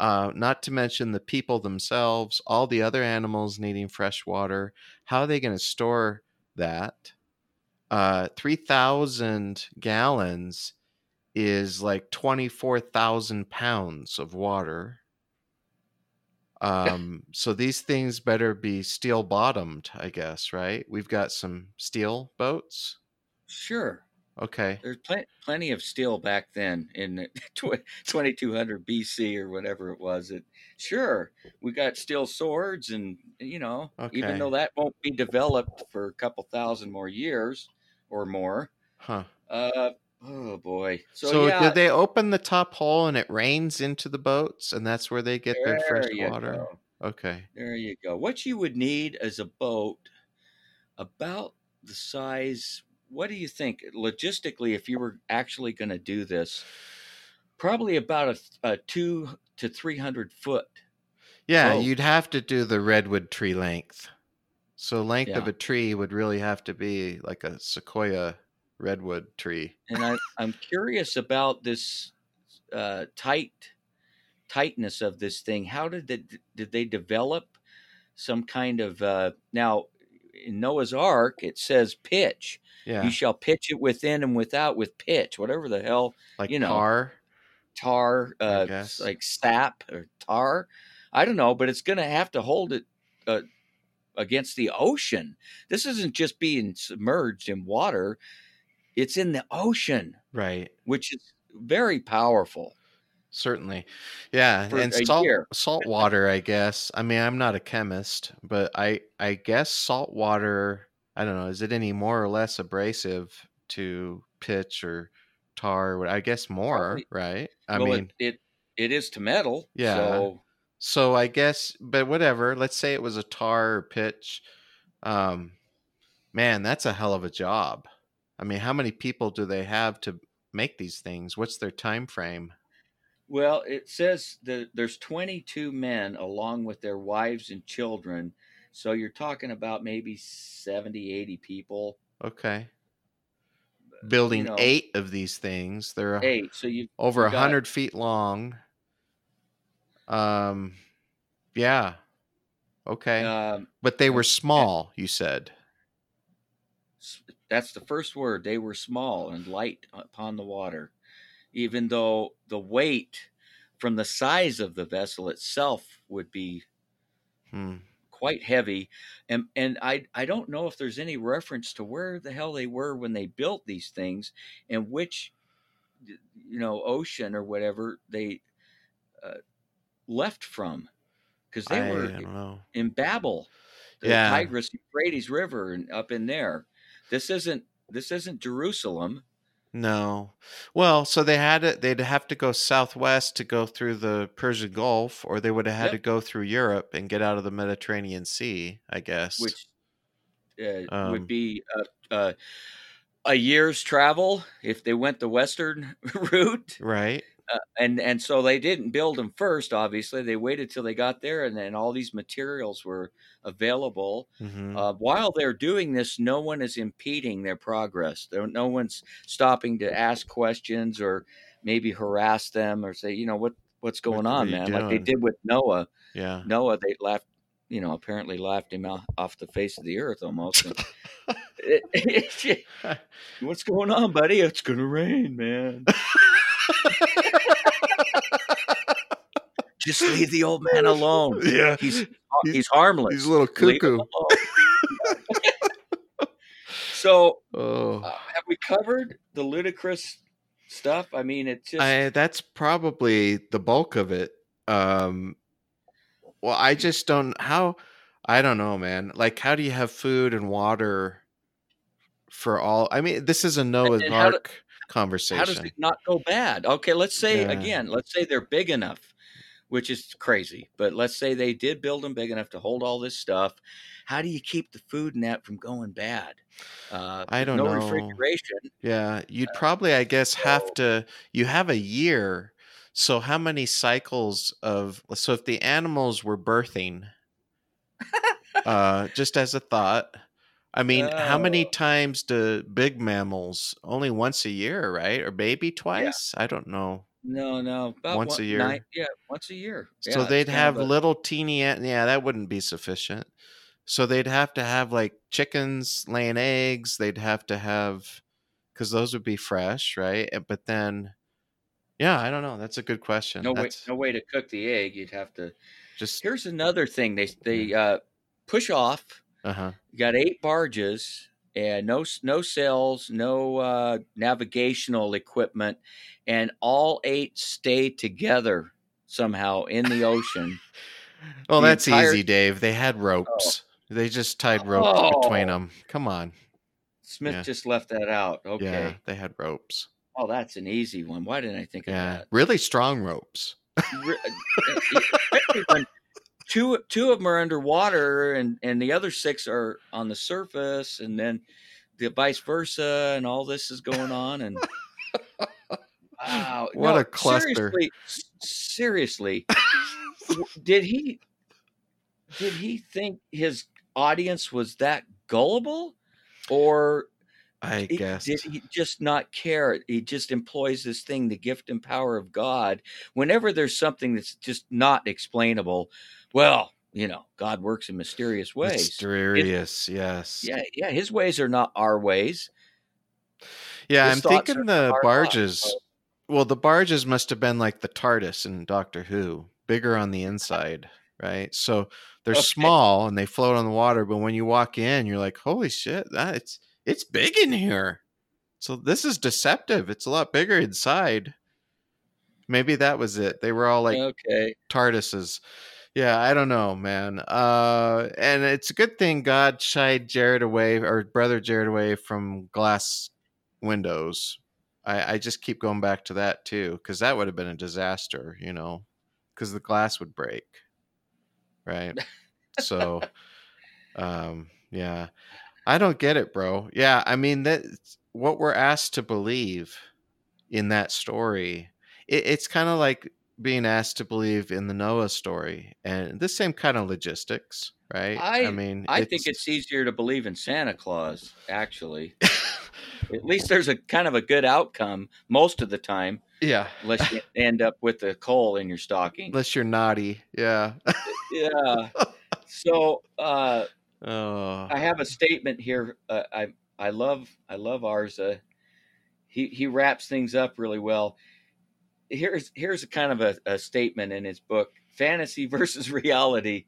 [0.00, 4.72] Uh, not to mention the people themselves, all the other animals needing fresh water.
[5.06, 6.22] How are they going to store
[6.56, 7.14] that?
[7.90, 10.74] Uh, three thousand gallons
[11.34, 15.00] is like 24,000 pounds of water.
[16.60, 20.84] Um, so these things better be steel bottomed, I guess, right?
[20.88, 22.98] We've got some steel boats.
[23.48, 24.06] Sure.
[24.38, 24.82] Okay.
[24.82, 30.30] There's pl- plenty of steel back then in tw- 2200 BC or whatever it was.
[30.30, 30.44] It
[30.76, 34.12] sure we got steel swords, and you know, Okay.
[34.18, 37.68] even though that won't be developed for a couple thousand more years
[38.08, 38.70] or more.
[38.98, 39.24] Huh.
[39.48, 41.04] Uh, oh boy.
[41.12, 44.72] So, So, yeah, did they open the top hole and it rains into the boats
[44.72, 46.52] and that's where they get their fresh water?
[46.52, 46.78] go.
[47.02, 47.48] Okay.
[47.54, 48.16] There you go.
[48.16, 49.98] What you would need is a boat
[50.98, 52.82] about the size.
[53.10, 56.64] What do you think logistically if you were actually going to do this?
[57.56, 60.66] Probably about a, a two to three hundred foot.
[61.46, 64.08] Yeah, you'd have to do the redwood tree length.
[64.76, 68.36] So length of a tree would really have to be like a sequoia
[68.78, 69.76] redwood tree.
[69.88, 72.12] And I, I'm curious about this
[72.72, 73.72] uh, tight
[74.48, 75.64] tightness of this thing.
[75.64, 76.22] How did they,
[76.54, 77.58] did they develop
[78.14, 79.86] some kind of uh, now?
[80.46, 82.60] In Noah's Ark, it says pitch.
[82.84, 83.02] Yeah.
[83.04, 86.68] You shall pitch it within and without with pitch, whatever the hell like you know,
[86.68, 87.12] tar.
[87.76, 88.68] tar, uh,
[89.00, 90.68] like sap or tar.
[91.12, 92.84] I don't know, but it's going to have to hold it
[93.26, 93.42] uh,
[94.16, 95.36] against the ocean.
[95.70, 98.18] This isn't just being submerged in water;
[98.96, 100.70] it's in the ocean, Right.
[100.84, 102.77] which is very powerful.
[103.30, 103.84] Certainly.
[104.32, 105.46] Yeah, For and salt year.
[105.52, 106.90] salt water, I guess.
[106.94, 111.48] I mean, I'm not a chemist, but I I guess salt water, I don't know,
[111.48, 115.10] is it any more or less abrasive to pitch or
[115.56, 116.06] tar?
[116.06, 117.50] I guess more, right?
[117.68, 118.40] I well, mean, it, it
[118.76, 119.68] it is to metal.
[119.74, 119.94] Yeah.
[119.94, 120.42] So
[120.78, 124.42] so I guess but whatever, let's say it was a tar or pitch.
[125.02, 125.52] Um
[126.32, 127.86] man, that's a hell of a job.
[128.38, 130.20] I mean, how many people do they have to
[130.52, 131.36] make these things?
[131.36, 132.52] What's their time frame?
[133.28, 138.32] Well, it says that there's 22 men along with their wives and children.
[138.72, 141.98] So you're talking about maybe 70, 80 people.
[142.24, 142.68] Okay.
[144.06, 145.92] Building know, eight of these things.
[145.92, 146.54] They're Eight.
[146.54, 148.56] So you over a hundred feet long.
[150.06, 150.74] Um,
[151.54, 151.94] yeah.
[152.86, 153.24] Okay.
[153.24, 155.50] um, but they were small, you said.
[157.50, 158.44] that's the first word.
[158.44, 160.92] They were small and light upon the water,
[161.58, 163.30] even though the weight
[163.78, 166.64] from the size of the vessel itself would be
[167.50, 167.78] Hmm.
[168.10, 168.90] quite heavy.
[169.28, 172.66] And and I I don't know if there's any reference to where the hell they
[172.66, 174.32] were when they built these things
[174.68, 175.32] and which
[176.06, 178.42] you know ocean or whatever they
[179.22, 179.38] uh,
[180.08, 180.88] left from.
[181.50, 183.48] because they I, were I in Babel,
[184.00, 184.18] the Yeah.
[184.18, 186.66] Tigris Euphrates River, and up in there.
[187.10, 189.24] This isn't this isn't Jerusalem.
[189.80, 190.32] No.
[190.74, 191.80] Well, so they had it.
[191.80, 195.76] They'd have to go southwest to go through the Persian Gulf, or they would have
[195.76, 195.92] had Yep.
[195.92, 198.80] to go through Europe and get out of the Mediterranean Sea.
[198.90, 199.38] I guess.
[199.38, 199.68] which
[200.60, 202.32] uh, Um, would be uh, uh,
[203.24, 206.76] a year's travel if they went the western route.
[206.80, 207.22] right.
[207.52, 209.72] Uh, and and so they didn't build them first.
[209.72, 213.10] Obviously, they waited till they got there, and then all these materials were
[213.44, 214.28] available.
[214.38, 218.28] hmm Uh, while they're doing this, no one is impeding their progress.
[218.30, 221.24] There, no one's stopping to ask questions or
[221.62, 224.72] maybe harass them or say, you know, what what's going what on, man?
[224.72, 225.88] Like they did with Noah.
[226.14, 226.42] yeah.
[226.46, 227.26] Noah, they laughed,
[227.68, 230.66] you know, apparently laughed him off the face of the earth almost.
[233.40, 234.40] What's going on, buddy?
[234.40, 235.84] It's gonna rain, man.
[239.80, 241.40] Just leave the old man alone.
[241.44, 241.76] yeah.
[241.80, 242.08] He's He's-
[242.54, 243.14] he's harmless.
[243.14, 243.98] He's a little cuckoo.
[246.92, 248.00] so, Oh.
[248.00, 250.18] uh, have we covered the ludicrous
[250.68, 251.06] stuff?
[251.14, 254.32] I mean, it's just I, that's probably the bulk of it.
[254.66, 255.36] Um,
[256.42, 257.76] well, I just don't how
[258.26, 259.12] I don't know, man.
[259.14, 261.22] Like, how do you have food and water
[262.30, 262.88] for all?
[262.92, 264.50] I mean, this is a Noah's Ark
[264.88, 265.38] conversation.
[265.38, 266.66] how does it not go bad?
[266.66, 267.48] Okay, let's say Yeah.
[267.48, 269.14] again, let's say they're big enough,
[269.68, 273.00] which is crazy, but let's say they did build them big enough to hold all
[273.00, 273.54] this stuff.
[274.06, 276.34] How do you keep the food that from going bad?
[276.90, 278.24] Uh, I don't no know.
[278.24, 278.58] refrigeration.
[278.82, 281.06] Yeah, you'd probably, I guess, have to.
[281.32, 282.54] You have a year,
[282.92, 285.02] so how many cycles of?
[285.14, 287.10] So if the animals were birthing,
[288.64, 290.16] uh, just as a thought,
[290.74, 291.70] I mean, how many Oh.
[291.70, 293.74] times do big mammals?
[293.82, 295.20] Only once a year, right?
[295.22, 296.34] Or maybe twice?
[296.36, 297.06] I don't know.
[297.24, 298.58] No, no, Once one, a year?
[298.58, 299.90] nine- yeah, once a year.
[300.00, 301.60] so Yeah, they'd have a- little teeny.
[301.60, 301.76] Yeah,
[302.06, 303.26] that wouldn't be sufficient.
[303.84, 306.96] So they'd have to have like chickens laying eggs.
[306.98, 308.20] They'd have to have
[308.72, 310.28] because those would be fresh, right?
[310.46, 311.14] But then,
[311.98, 312.56] yeah, I don't know.
[312.58, 313.42] That's a good question.
[313.42, 314.94] no way, no way to cook the egg.
[314.94, 315.52] You'd have to.
[315.98, 317.16] just Here's another thing.
[317.16, 317.98] They they uh,
[318.46, 319.22] push off.
[319.44, 319.72] Uh huh.
[319.92, 325.78] You got eight barges and no no sails, no uh, navigational equipment,
[326.26, 328.72] and all eight stay together
[329.06, 330.58] somehow in the ocean.
[331.48, 332.60] Well, The that's entire- easy, Dave.
[332.60, 333.62] They had ropes.
[333.90, 335.54] They just tied ropes between Oh.
[335.54, 335.70] them.
[335.88, 336.30] Come on.
[337.02, 337.42] Smith Yeah.
[337.42, 338.40] just left that out.
[338.46, 338.64] Okay.
[338.66, 339.88] Yeah, they had ropes.
[340.16, 341.24] Oh, that's an easy one.
[341.24, 342.26] Why didn't I think of that?
[342.30, 343.56] really strong ropes.
[345.68, 345.86] When
[346.48, 351.00] two two of them are underwater and and the other six are on the surface
[351.00, 351.40] and then
[351.98, 354.56] the vice versa and all this is going on and
[356.26, 357.54] wow What no, a cluster.
[357.54, 357.90] seriously
[358.40, 359.46] seriously
[360.62, 361.20] did he
[362.38, 365.94] did he think his audience was that gullible
[366.48, 367.06] or
[367.60, 368.24] I guess.
[368.24, 369.80] Did he just not care?
[369.88, 372.82] He just employs this thing, the gift and power of God.
[373.14, 375.90] Whenever there's something that's just not explainable,
[376.34, 378.72] well, you know, God works in mysterious ways.
[378.72, 380.44] Mysterious, yes.
[380.44, 382.50] Yeah, yeah, his ways are not our ways.
[383.88, 385.76] Yeah, His I'm thinking the our thoughts, barges.
[386.28, 390.24] Well, the barges must have been like the TARDIS in Doctor Who, bigger on the
[390.24, 390.90] inside,
[391.22, 391.54] right?
[391.54, 391.88] So
[392.24, 392.42] they're Okay.
[392.42, 395.70] small and they float on the water, but when you walk in, you're like, "Holy
[395.70, 398.00] shit, that it's it's big in here."
[398.60, 399.88] So this is deceptive.
[399.90, 401.34] It's a lot bigger inside.
[402.48, 403.40] Maybe that was it.
[403.40, 404.54] They were all like okay.
[404.70, 405.40] TARDISes.
[405.94, 407.18] Yeah, I don't know, man.
[407.20, 412.48] Uh, and it's a good thing God shied Jared away or brother Jared away from
[412.52, 413.10] glass
[413.62, 414.38] windows.
[414.84, 417.54] I, I just keep going back to that too, because that would have been a
[417.54, 418.84] disaster, you know,
[419.34, 420.44] because the glass would break,
[421.66, 421.96] right?
[422.58, 423.02] so,
[423.96, 425.08] um, yeah,
[425.66, 426.70] I don't get it, bro.
[426.72, 427.64] Yeah, I mean that
[428.12, 429.76] what we're asked to believe
[430.50, 431.70] in that story,
[432.08, 436.28] it, it's kind of like being asked to believe in the Noah story and the
[436.28, 438.18] same kind of logistics, right?
[438.20, 442.14] I- mean, I think it's easier to believe in Santa Claus, actually.
[443.14, 447.10] At least there's a kind of a good outcome most of the time, yeah, unless
[447.10, 449.26] you end up with a coal in your stocking.
[449.26, 450.72] unless you're naughty, yeah.
[451.32, 451.90] Yeah.
[452.46, 453.66] So uh
[454.02, 455.96] oh, I have a statement here.
[456.08, 456.46] Uh, I
[456.78, 457.84] I love I love.
[457.84, 458.34] Uh,
[459.26, 461.16] he he wraps things up really well.
[462.10, 466.64] Here's here's a kind of a, a statement in his book, Fantasy versus Reality.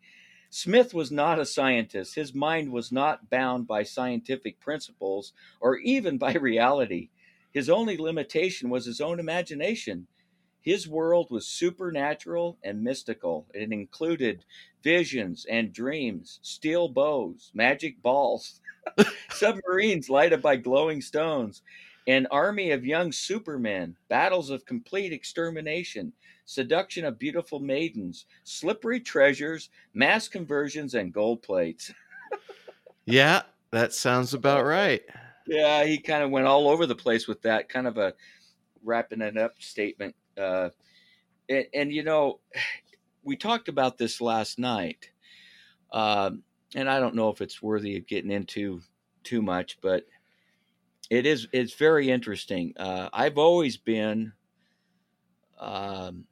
[0.51, 2.17] Smith was not a scientist.
[2.17, 7.11] His mind was not bound by scientific principles or even by reality.
[7.53, 10.09] His only limitation was his own imagination.
[10.61, 13.47] His world was supernatural and mystical.
[13.55, 14.45] It included
[14.83, 18.61] visions and dreams, steel bows, magic balls,
[19.31, 21.63] submarines lighted by glowing stones,
[22.11, 26.13] an army of young supermen, battles of complete extermination,
[26.45, 31.93] seduction of beautiful maidens, slippery treasures, mass conversions, and gold plates.
[33.05, 35.03] yeah, that sounds about right.
[35.47, 38.15] Yeah, he kind of went all over the place with that kind of a
[38.83, 40.17] wrapping it up statement.
[40.37, 40.71] Uh,
[41.49, 42.41] and, and, you know,
[43.23, 45.11] we talked about this last night,
[45.93, 46.43] um,
[46.75, 48.81] and I don't know if it's worthy of getting into
[49.23, 50.07] too much, but
[51.11, 51.49] it is.
[51.53, 52.73] It's very interesting.
[52.77, 54.33] Uh, I've always been.
[55.59, 56.25] Um,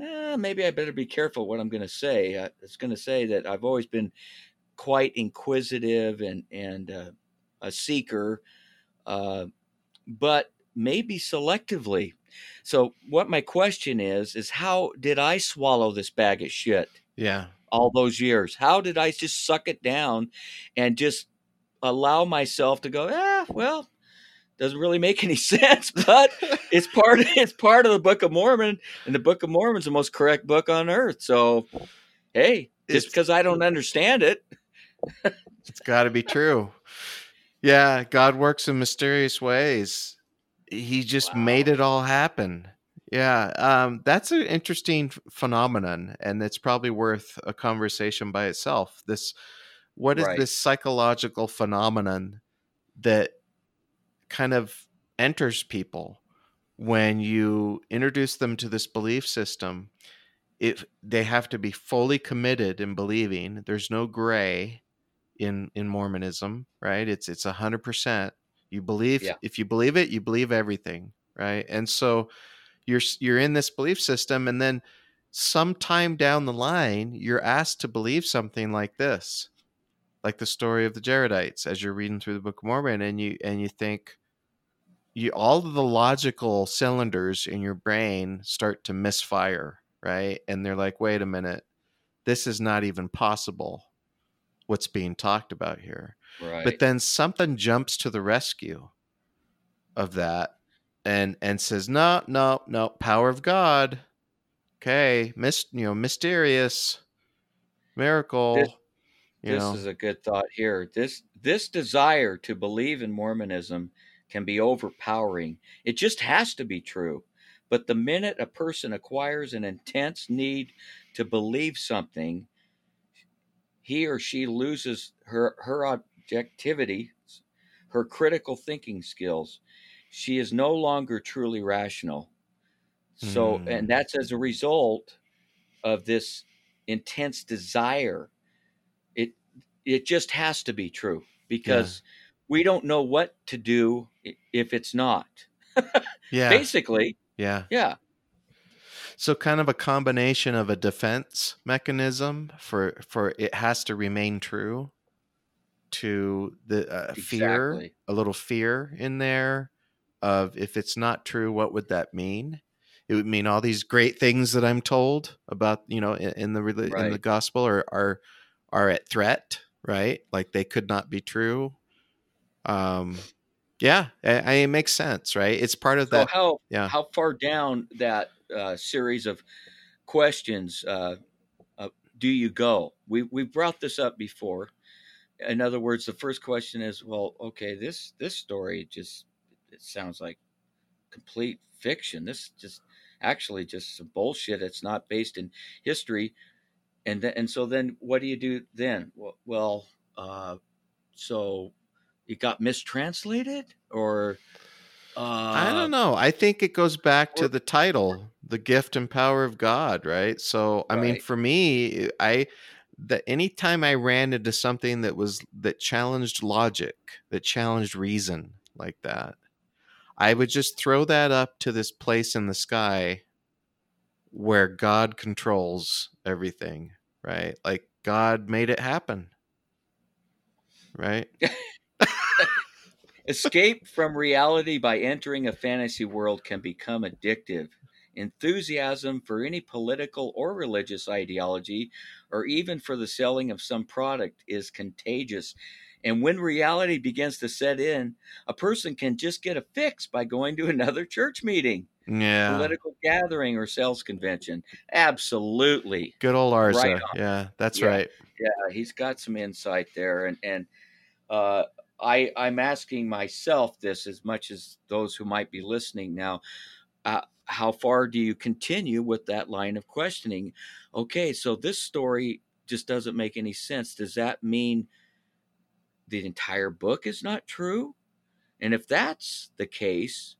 [0.00, 2.36] eh, maybe I better be careful what I'm going to say.
[2.36, 4.12] Uh, it's going to say that I've always been
[4.76, 7.10] quite inquisitive and and uh,
[7.62, 8.42] a seeker,
[9.06, 9.46] uh,
[10.06, 12.12] but maybe selectively.
[12.62, 16.90] So, what my question is is how did I swallow this bag of shit?
[17.16, 18.54] Yeah, all those years.
[18.54, 20.30] How did I just suck it down
[20.76, 21.26] and just
[21.82, 23.08] allow myself to go?
[23.10, 23.88] Ah, well,
[24.60, 26.30] doesn't really make any sense, but
[26.70, 29.86] it's part of, it's part of the Book of Mormon, and the Book of Mormon's
[29.86, 31.22] the most correct book on earth.
[31.22, 31.66] So,
[32.34, 34.44] hey, just it's, because I don't understand it,
[35.24, 36.70] it's got to be true.
[37.62, 40.16] Yeah, God works in mysterious ways.
[40.70, 41.40] He just wow.
[41.40, 42.68] made it all happen.
[43.10, 49.02] Yeah, um, that's an interesting phenomenon, and it's probably worth a conversation by itself.
[49.06, 49.34] This,
[49.96, 50.38] what is right.
[50.38, 52.40] this psychological phenomenon
[53.00, 53.32] that
[54.30, 54.86] kind of
[55.18, 56.22] enters people
[56.76, 59.90] when you introduce them to this belief system?
[60.58, 64.82] If they have to be fully committed in believing, there's no gray
[65.38, 67.08] in in Mormonism, right?
[67.08, 68.34] It's it's a hundred percent.
[68.70, 69.34] You believe yeah.
[69.42, 71.64] if you believe it, you believe everything, right?
[71.68, 72.28] And so
[72.86, 74.82] you're you're in this belief system, and then
[75.30, 79.48] sometime down the line, you're asked to believe something like this,
[80.22, 83.20] like the story of the Jaredites, as you're reading through the Book of Mormon, and
[83.20, 84.18] you and you think,
[85.14, 90.40] you all of the logical cylinders in your brain start to misfire, right?
[90.48, 91.64] And they're like, wait a minute,
[92.24, 93.84] this is not even possible
[94.66, 96.16] what's being talked about here.
[96.40, 96.64] Right.
[96.64, 98.88] But then something jumps to the rescue
[99.96, 100.50] of that
[101.04, 103.98] and and says, "No, no, no, power of God."
[104.76, 107.00] Okay, mis- you know, mysterious
[107.96, 108.56] miracle.
[108.56, 108.70] This,
[109.42, 110.90] this is a good thought here.
[110.94, 113.90] This this desire to believe in Mormonism
[114.30, 115.58] can be overpowering.
[115.84, 117.24] It just has to be true.
[117.68, 120.72] But the minute a person acquires an intense need
[121.14, 122.46] to believe something,
[123.82, 127.12] he or she loses her her objectivity,
[127.88, 129.60] her critical thinking skills.
[130.10, 132.30] She is no longer truly rational.
[133.14, 133.68] So, mm.
[133.68, 135.18] and that's as a result
[135.84, 136.44] of this
[136.86, 138.30] intense desire.
[139.14, 139.30] It
[139.84, 142.19] it just has to be true because yeah.
[142.50, 144.08] We don't know what to do
[144.52, 145.26] if it's not.
[146.32, 146.50] yeah.
[146.50, 147.16] Basically.
[147.38, 147.62] Yeah.
[147.70, 147.94] Yeah.
[149.16, 154.40] So kind of a combination of a defense mechanism for for it has to remain
[154.40, 154.90] true
[155.92, 157.22] to the uh, exactly.
[157.22, 159.70] fear, a little fear in there
[160.20, 162.60] of if it's not true, what would that mean?
[163.08, 166.52] It would mean all these great things that I'm told about, you know, in, in
[166.52, 167.06] the right.
[167.06, 168.20] in the gospel are are
[168.72, 170.20] are at threat, right?
[170.32, 171.74] Like they could not be true.
[172.64, 173.16] Um,
[173.80, 175.58] yeah, I, it makes sense, right?
[175.60, 176.30] It's part of so that.
[176.30, 176.88] How yeah.
[176.88, 179.42] how far down that uh, series of
[180.06, 181.16] questions uh,
[181.78, 181.88] uh,
[182.18, 182.92] do you go?
[183.08, 184.68] We we brought this up before.
[185.48, 189.24] In other words, the first question is, well, okay, this this story just
[189.72, 190.38] it sounds like
[191.10, 192.24] complete fiction.
[192.24, 192.82] This just
[193.22, 194.62] actually just some bullshit.
[194.62, 195.50] It's not based in
[195.82, 196.34] history.
[197.06, 199.10] And then, and so then what do you do then?
[199.16, 199.86] Well, well
[200.18, 200.56] uh,
[201.14, 201.72] so
[202.30, 204.40] it got mistranslated or
[205.16, 205.22] uh,
[205.52, 206.14] I don't know.
[206.14, 210.40] I think it goes back to the title, "The Gift and Power of God," right?
[210.40, 210.96] So, I right.
[210.96, 212.46] mean, for me, I
[212.98, 216.96] that anytime I ran into something that was that challenged logic,
[217.30, 219.36] that challenged reason, like that,
[220.18, 223.22] I would just throw that up to this place in the sky
[224.30, 227.56] where God controls everything, right?
[227.64, 229.30] Like God made it happen,
[230.96, 231.28] right?
[233.30, 237.68] Escape from reality by entering a fantasy world can become addictive.
[238.16, 241.92] Enthusiasm for any political or religious ideology,
[242.32, 245.54] or even for the selling of some product, is contagious.
[246.02, 248.16] And when reality begins to set in,
[248.48, 252.56] a person can just get a fix by going to another church meeting, Yeah.
[252.56, 254.64] political gathering, or sales convention.
[254.92, 256.14] Absolutely.
[256.18, 256.74] Good old Arza.
[256.82, 257.86] Right yeah, that's Yeah.
[257.86, 258.08] right.
[258.40, 260.26] Yeah, he's got some insight there.
[260.26, 260.66] And, and
[261.28, 261.64] uh,
[262.02, 266.40] I, I'm asking myself this as much as those who might be listening now.
[267.04, 270.52] Uh, how far do you continue with that line of questioning?
[270.94, 273.94] Okay, so this story just doesn't make any sense.
[273.94, 274.86] Does that mean
[276.08, 277.94] the entire book is not true?
[278.60, 280.36] And if that's the case,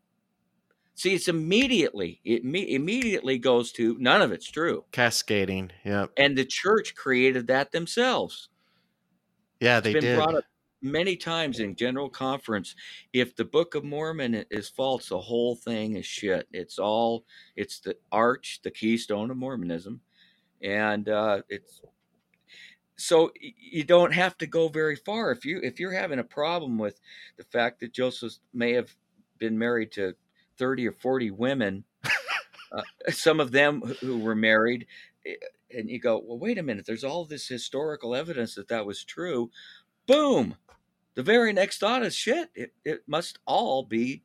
[0.94, 4.84] see, it's immediately, it me- immediately goes to none of it's true.
[4.92, 5.72] Cascading.
[5.84, 6.06] yeah.
[6.16, 8.50] And the church created that themselves.
[9.60, 10.16] Yeah, It's they been did.
[10.16, 10.44] brought up
[10.82, 12.74] many times in general conference.
[13.12, 16.48] If the Book of Mormon is false, the whole thing is shit.
[16.52, 17.24] It's all
[17.56, 20.00] it's the arch, the keystone of Mormonism,
[20.62, 21.82] and uh, it's
[22.96, 26.78] so you don't have to go very far if you if you're having a problem
[26.78, 27.00] with
[27.38, 28.94] the fact that Joseph may have
[29.38, 30.14] been married to
[30.58, 31.84] thirty or forty women,
[32.72, 34.86] uh, some of them who- who were married.
[35.26, 35.36] eh,
[35.74, 36.86] And you go, well, wait a minute.
[36.86, 39.50] There's all this historical evidence that that was true
[40.10, 40.54] boom
[41.14, 44.22] the very next thought is shit it, it must all be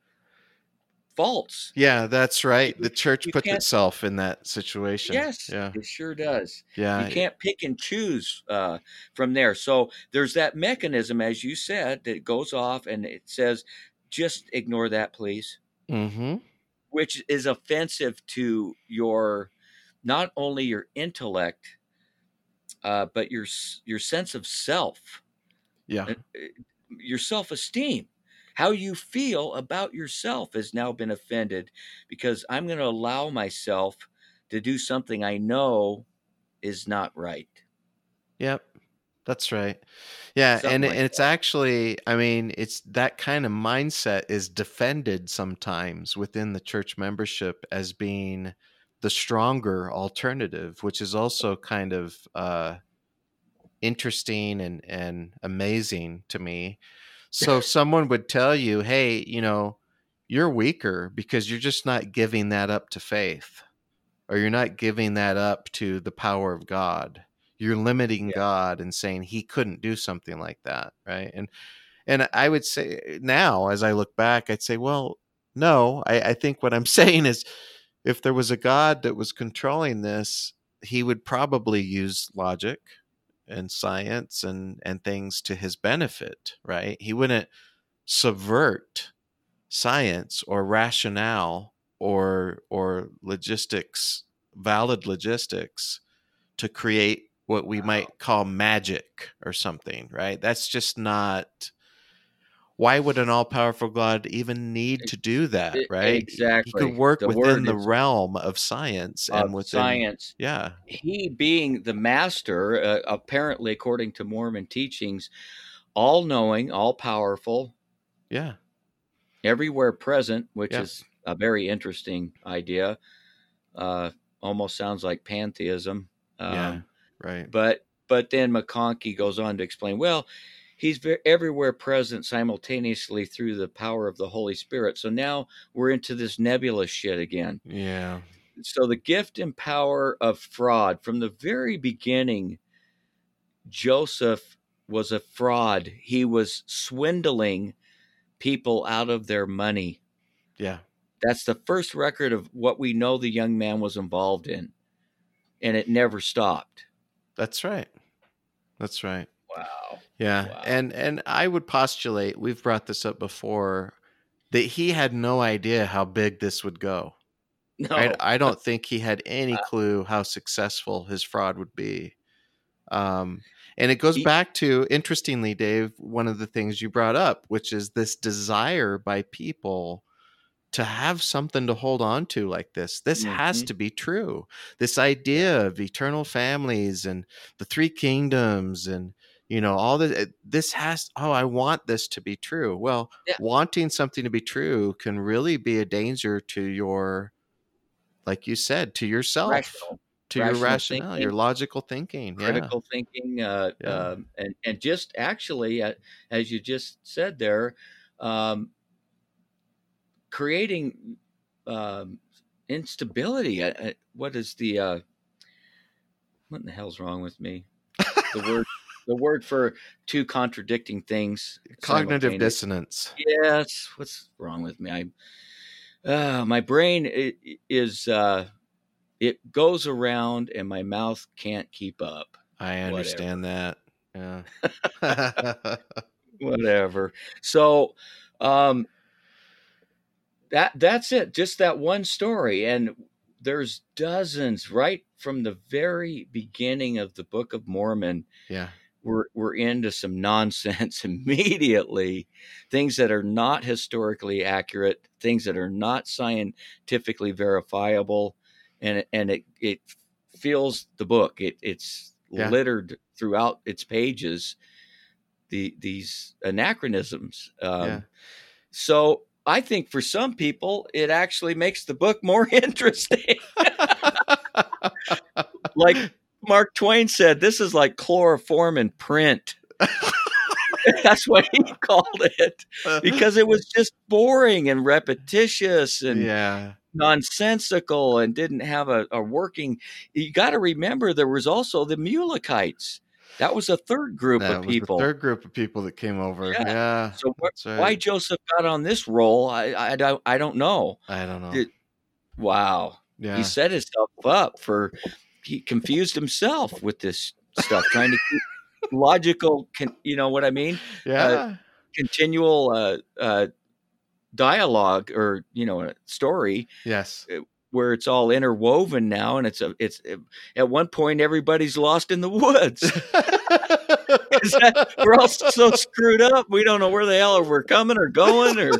[1.16, 2.78] false Yeah, that's right.
[2.80, 5.14] The church you puts itself in that situation.
[5.14, 5.72] yes Yeah.
[5.74, 7.06] it sure does Yeah.
[7.08, 8.80] you can't pick and choose uh,
[9.14, 13.64] from there so there's that mechanism as you said that goes off and it says
[14.10, 15.60] just ignore that please
[15.90, 16.38] Mm-hmm.
[16.90, 19.52] which is offensive to your
[20.04, 21.78] not only your intellect
[22.84, 23.46] uh, but your
[23.86, 25.22] your sense of self
[25.88, 26.10] Yeah.
[26.10, 26.14] uh,
[26.90, 28.08] your self esteem.
[28.56, 31.72] How you feel about yourself has now been offended
[32.08, 33.98] because I'm going to allow myself
[34.50, 36.06] to do something I know
[36.62, 37.50] is not right.
[38.40, 38.66] Yep.
[39.26, 39.84] That's right.
[40.36, 44.50] Yeah, Something and, like and it's actually, I mean, it's that kind of mindset is
[44.50, 48.54] defended sometimes within the church membership as being
[49.02, 52.78] the stronger alternative, which is also kind of uh,
[53.82, 56.80] interesting and and amazing to me.
[57.32, 59.78] So someone would tell you, "Hey, you know,
[60.30, 63.62] you're weaker because you're just not giving that up to faith,
[64.30, 67.26] or you're not giving that up to the power of God."
[67.58, 68.36] you're limiting Yeah.
[68.36, 71.32] God and saying he couldn't do something like that, right?
[71.34, 71.50] And
[72.08, 75.18] and I would say now, as I look back, I'd say, well,
[75.56, 77.46] no, I, I think what I'm saying is,
[78.04, 80.54] if there was a God that was controlling this,
[80.84, 82.80] he would probably use logic
[83.48, 86.98] and science and and things to his benefit, right?
[87.00, 87.48] He wouldn't
[88.06, 89.12] subvert
[89.70, 94.24] science or rationale or or logistics,
[94.56, 96.02] valid logistics
[96.58, 100.42] to create what we might call magic or something, right?
[100.42, 101.72] That's just not.
[102.80, 106.90] Why would an all powerful God even need to do that, right exactly He could
[106.90, 110.04] work The within the realm of science Of and within.
[110.04, 110.36] science.
[110.38, 110.74] Yeah.
[110.86, 115.30] He being the master, uh, apparently, according to Mormon teachings,
[115.96, 117.76] all knowing, all powerful,
[118.30, 118.56] Yeah.
[119.44, 120.80] everywhere present, which Yeah.
[120.80, 122.98] is a very interesting idea.
[123.76, 124.12] Uh,
[124.42, 126.10] almost sounds like pantheism.
[126.40, 126.82] Um, Yeah.
[127.24, 127.50] Right.
[127.52, 129.98] But but then McConkie goes on to explain.
[130.00, 130.28] Well,
[130.76, 134.98] he's ve- everywhere present simultaneously through the power of the Holy Spirit.
[134.98, 137.60] So now we're into this nebulous shit again.
[137.66, 138.22] Yeah.
[138.62, 142.60] So the gift and power of fraud from the very beginning.
[143.68, 144.58] Joseph
[144.88, 145.92] was a fraud.
[146.02, 147.74] He was swindling
[148.40, 150.02] people out of their money.
[150.58, 150.80] Yeah.
[151.22, 154.72] That's the first record of what we know the young man was involved in.
[155.62, 156.86] And it never stopped.
[157.36, 157.88] That's right.
[158.80, 159.28] That's right.
[159.58, 160.00] Wow.
[160.18, 160.48] Yeah.
[160.48, 160.62] Wow.
[160.66, 163.94] And and I would postulate, we've brought this up before,
[164.52, 167.16] that he had no idea how big this would go.
[167.78, 167.94] No.
[167.94, 172.16] I, I don't think he had any clue how successful his fraud would be.
[172.90, 173.42] Um,
[173.78, 177.44] and it goes He- back to, interestingly, Dave, one of the things you brought up,
[177.50, 180.06] which is this desire by people
[180.72, 183.02] to have something to hold on to like this.
[183.02, 183.68] This has Mhm.
[183.68, 184.48] to be true.
[184.80, 187.26] This idea of eternal families and
[187.58, 189.14] the three kingdoms and
[189.50, 193.36] you know all this this has oh i want this to be true well Yeah.
[193.40, 197.32] wanting something to be true can really be a danger to your
[198.26, 202.84] like you said to yourself rational, to your rational rationale your logical thinking yeah critical
[202.92, 204.12] thinking, uh, Yeah.
[204.12, 205.94] um, and and just actually, uh,
[206.32, 207.76] as you just said there,
[208.20, 208.72] um,
[210.30, 211.18] creating
[211.68, 212.20] um,
[212.70, 213.64] instability.
[213.64, 215.00] Uh, uh, what is the uh,
[216.50, 217.66] what in the hell's wrong with me?
[218.34, 218.66] The word
[219.08, 219.76] the word for
[220.08, 221.60] two contradicting things.
[221.82, 223.14] Cognitive dissonance.
[223.18, 223.90] Yes.
[223.96, 224.92] What's wrong with me?
[224.92, 227.10] I, uh, my brain
[227.70, 228.46] is, uh,
[229.20, 232.38] it goes around and my mouth can't keep up.
[232.60, 233.78] I understand that.
[234.14, 234.44] Yeah.
[236.40, 237.14] Whatever.
[237.42, 237.96] So,
[238.40, 238.88] um,
[240.52, 241.34] that that's it.
[241.34, 242.96] Just that one story, and
[243.42, 248.26] there's dozens right from the very beginning of the Book of Mormon.
[248.50, 248.70] yeah.
[249.06, 252.28] We're we're into some nonsense immediately
[252.72, 258.36] things that are not historically accurate things that are not scientifically verifiable
[258.82, 259.82] and it- and it it
[260.38, 262.50] feels the book it it's Yeah.
[262.50, 264.58] littered throughout its pages
[265.50, 268.02] the these anachronisms um, Yeah.
[268.72, 273.38] so i think for some people it actually makes the book more interesting
[275.76, 275.98] like
[276.48, 279.56] Mark Twain said, this is like chloroform in print.
[281.04, 282.66] That's what he called it
[283.02, 286.74] because it was just boring and repetitious and yeah.
[286.94, 289.80] nonsensical and didn't have a, a working.
[290.14, 293.00] You got to remember there was also the Mulekites.
[293.38, 294.98] That was a third group That of was people.
[294.98, 296.52] the third group of people that came over.
[296.52, 296.64] Yeah.
[296.66, 297.12] Yeah.
[297.12, 297.80] so right.
[297.80, 301.00] why Joseph got on this roll, I, I, don't, I don't know.
[301.10, 301.66] I don't know.
[302.38, 303.00] Wow.
[303.18, 303.36] yeah.
[303.36, 304.94] he set himself up for
[305.46, 308.42] he confused himself with this stuff trying to keep
[308.92, 311.56] logical con, you know what i mean yeah.
[311.96, 313.48] continual uh, uh,
[314.36, 317.26] dialogue or you know a story yes.
[317.72, 320.02] where it's all interwoven now and it's a it's
[320.56, 322.82] at one point everybody's lost in the woods.
[323.12, 328.08] that- we're all so screwed up we don't know where the hell we're coming or
[328.08, 328.72] going or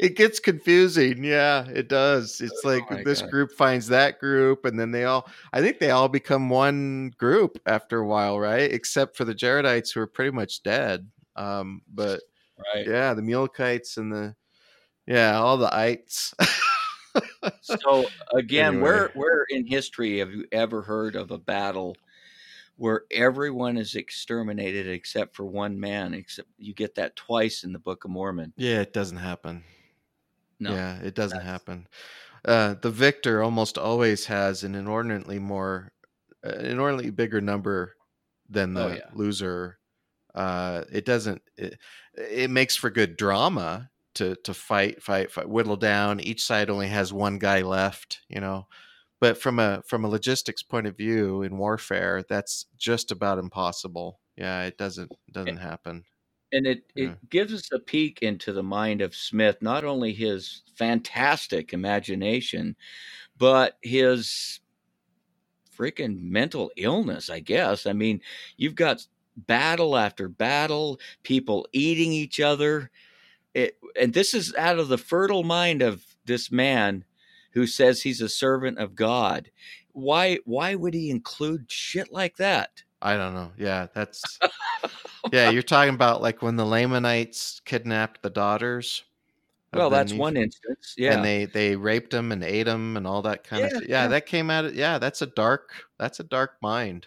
[0.00, 1.24] it gets confusing.
[1.24, 2.40] Yeah, it does.
[2.40, 3.30] It's Oh like my this God.
[3.30, 7.58] group finds that group, and then they all, I think they all become one group
[7.66, 8.72] after a while, right?
[8.72, 11.08] Except for the Jaredites who are pretty much dead.
[11.36, 12.20] Um, but
[12.74, 14.34] right yeah, the Mulekites and the,
[15.06, 16.34] yeah, all the ites.
[17.62, 18.82] So again, Anyway.
[18.82, 21.96] where where in history have you ever heard of a battle
[22.76, 26.14] where everyone is exterminated except for one man?
[26.14, 28.52] Except you get that twice in the Book of Mormon.
[28.56, 29.64] yeah, it doesn't happen.
[30.60, 31.88] No, Yeah, it doesn't happen.
[32.44, 35.92] Uh, the victor almost always has an inordinately more,
[36.44, 37.96] uh, an inordinately bigger number
[38.48, 39.10] than the Oh, yeah.
[39.14, 39.78] loser.
[40.34, 41.42] Uh, it doesn't.
[41.56, 41.78] It,
[42.14, 46.20] it makes for good drama to to fight, fight, fight, whittle down.
[46.20, 48.68] Each side only has one guy left, you know.
[49.24, 54.20] But from a from a logistics point of view in warfare, that's just about impossible.
[54.36, 56.04] Yeah, it doesn't doesn't happen.
[56.52, 59.62] and it it gives us a peek into the mind of Smith.
[59.62, 62.76] Not only his fantastic imagination,
[63.38, 64.60] but his
[65.74, 67.30] freaking mental illness.
[67.30, 67.86] I guess.
[67.86, 68.20] I mean,
[68.58, 69.06] you've got
[69.38, 72.90] battle after battle, people eating each other.
[73.54, 77.06] It, and this is out of the fertile mind of this man
[77.54, 79.50] who says he's a servant of God.
[79.92, 82.82] Why why would he include shit like that?
[83.00, 83.52] I don't know.
[83.56, 84.38] Yeah, that's
[85.32, 85.50] yeah.
[85.50, 89.04] You're talking about like when the Lamanites kidnapped the daughters.
[89.72, 90.94] Well, that's Neph- one instance.
[90.96, 91.14] Yeah.
[91.14, 93.72] and they they raped them and ate them and all that kind of.
[93.72, 94.08] Yeah, Th- yeah, yeah.
[94.08, 94.64] that came out.
[94.66, 95.70] Of, yeah, that's a dark.
[95.98, 97.06] That's a dark mind.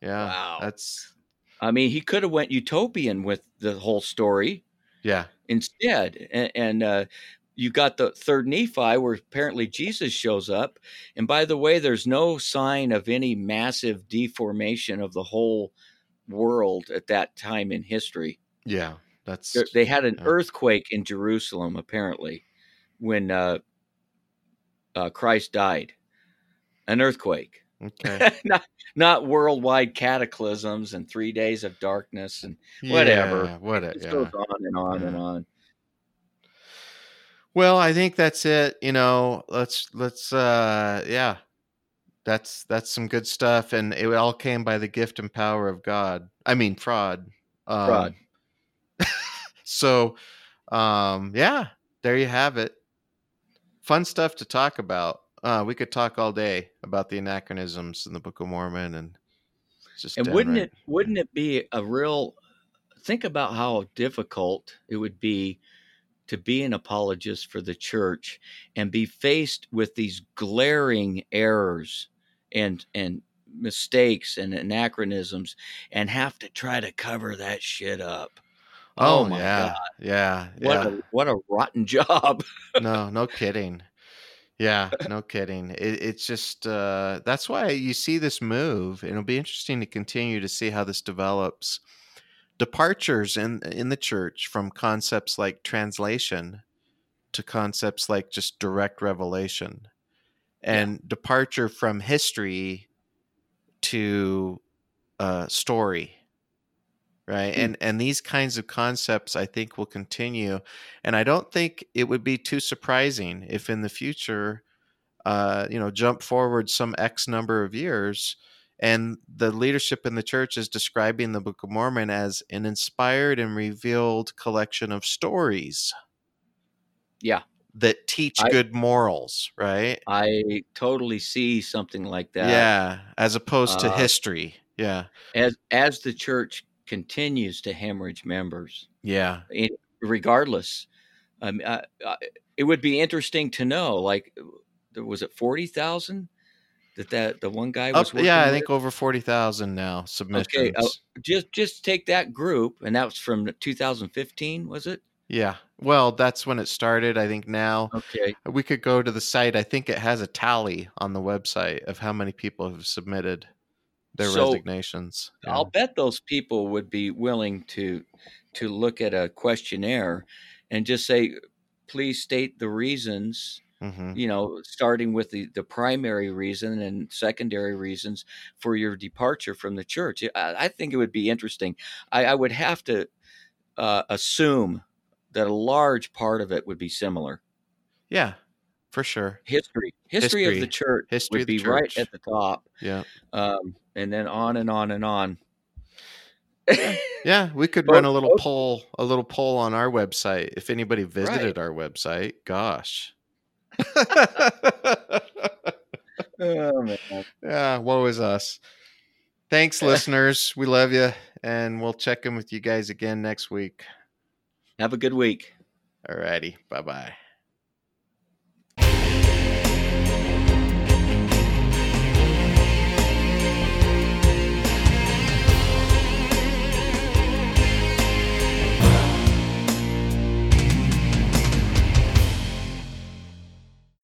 [0.00, 0.58] Yeah, Wow.
[0.60, 1.12] that's
[1.60, 4.64] I mean, he could have went utopian with the whole story
[5.04, 7.04] yeah, instead, and, and uh,
[7.56, 10.78] you got the third Nephi where apparently Jesus shows up,
[11.16, 15.72] and by the way, there's no sign of any massive deformation of the whole
[16.28, 18.40] world at that time in history.
[18.64, 18.96] yeah.
[19.24, 20.24] That's They had an Yeah.
[20.24, 22.44] earthquake in Jerusalem apparently
[22.98, 23.58] when uh,
[24.94, 25.94] uh, Christ died.
[26.88, 28.22] An earthquake, okay.
[28.44, 32.56] not not worldwide cataclysms and three days of darkness and
[32.88, 33.44] Whatever.
[33.44, 33.84] Yeah, what?
[33.84, 34.10] it Yeah.
[34.10, 35.46] goes on and on and on.
[37.54, 38.76] Well, I think that's it.
[38.80, 41.36] You know, let's let's uh yeah.
[42.24, 45.82] That's that's some good stuff and it all came by the gift and power of
[45.82, 46.28] God.
[46.46, 47.26] I mean fraud.
[47.66, 48.14] Um, Fraud.
[49.64, 50.16] so
[50.70, 51.68] um yeah,
[52.02, 52.74] there you have it.
[53.82, 55.20] Fun stuff to talk about.
[55.42, 59.18] Uh we could talk all day about the anachronisms in the Book of Mormon and
[59.98, 62.34] just And wouldn't downright- it wouldn't it be a real
[63.02, 65.58] think about how difficult it would be
[66.28, 68.40] to be an apologist for the church
[68.76, 72.08] and be faced with these glaring errors
[72.52, 73.22] and and
[73.54, 75.56] mistakes and anachronisms
[75.92, 78.40] and have to try to cover that shit up.
[78.98, 79.66] Oh, my yeah.
[79.66, 79.76] God.
[79.98, 80.48] Yeah.
[80.58, 80.88] What yeah.
[80.88, 82.44] a what a rotten job.
[82.80, 83.82] no, no kidding.
[84.58, 85.70] Yeah, no kidding.
[85.70, 89.02] It, it's just uh, that's why you see this move.
[89.02, 91.80] And it'll be interesting to continue to see how this develops.
[92.62, 96.62] Departures in in the church from concepts like translation
[97.32, 99.88] to concepts like just direct revelation,
[100.62, 100.98] and yeah.
[101.08, 102.86] departure from history
[103.80, 104.60] to
[105.18, 106.14] uh, story
[107.26, 107.58] right mm.
[107.58, 110.60] and and these kinds of concepts i think will continue
[111.02, 114.62] and i don't think it would be too surprising if in the future
[115.24, 118.36] uh you know jump forward some x number of years
[118.82, 123.38] and the leadership in the church is describing the book of mormon as an inspired
[123.38, 125.94] and revealed collection of stories
[127.22, 127.40] yeah
[127.74, 133.78] that teach I, good morals right i totally see something like that yeah as opposed
[133.78, 135.04] uh, to history yeah
[135.34, 138.88] as as the church continues to hemorrhage members.
[139.02, 139.40] Yeah.
[140.02, 140.86] regardless.
[141.40, 142.16] Um, uh, uh,
[142.58, 144.36] it would be interesting to know, like,
[144.94, 146.28] was it 40,000
[146.96, 150.54] that that the one guy was Up, Yeah, I think over 40,000 now submissions.
[150.54, 150.86] Okay, uh,
[151.20, 155.02] just just take that group and that was from 2015, was it?
[155.28, 155.56] Yeah.
[155.80, 157.16] Well, that's when it started.
[157.16, 158.34] I think now okay.
[158.46, 159.56] we could go to the site.
[159.56, 163.46] I think it has a tally on the website of how many people have submitted
[164.14, 165.32] their so resignations.
[165.44, 165.54] Yeah.
[165.54, 168.04] I'll bet those people would be willing to
[168.54, 170.26] to look at a questionnaire
[170.70, 171.32] and just say,
[171.88, 173.62] please state the reasons.
[173.82, 174.12] Mm-hmm.
[174.14, 178.24] You know, starting with the, the primary reason and secondary reasons
[178.58, 180.22] for your departure from the church.
[180.34, 181.74] I, I think it would be interesting.
[182.12, 183.08] I, I would have to
[183.76, 184.82] uh, assume
[185.32, 187.40] that a large part of it would be similar.
[188.08, 188.34] Yeah,
[188.90, 189.40] for sure.
[189.44, 191.66] History, history, history of the church history would be church.
[191.66, 192.68] right at the top.
[192.80, 193.02] Yeah,
[193.32, 195.38] um, and then on and on and on.
[197.24, 201.02] yeah, we could run a little poll, a little poll on our website if anybody
[201.02, 201.58] visited right.
[201.58, 202.34] our website.
[202.44, 203.14] Gosh.
[206.40, 206.98] Oh man.
[207.42, 208.60] Yeah, woe is us.
[209.50, 210.54] Thanks, listeners.
[210.56, 211.12] We love you,
[211.42, 213.84] and we'll check in with you guys again next week.
[214.78, 215.54] Have a good week.
[216.08, 216.56] All righty.
[216.68, 217.12] Bye bye.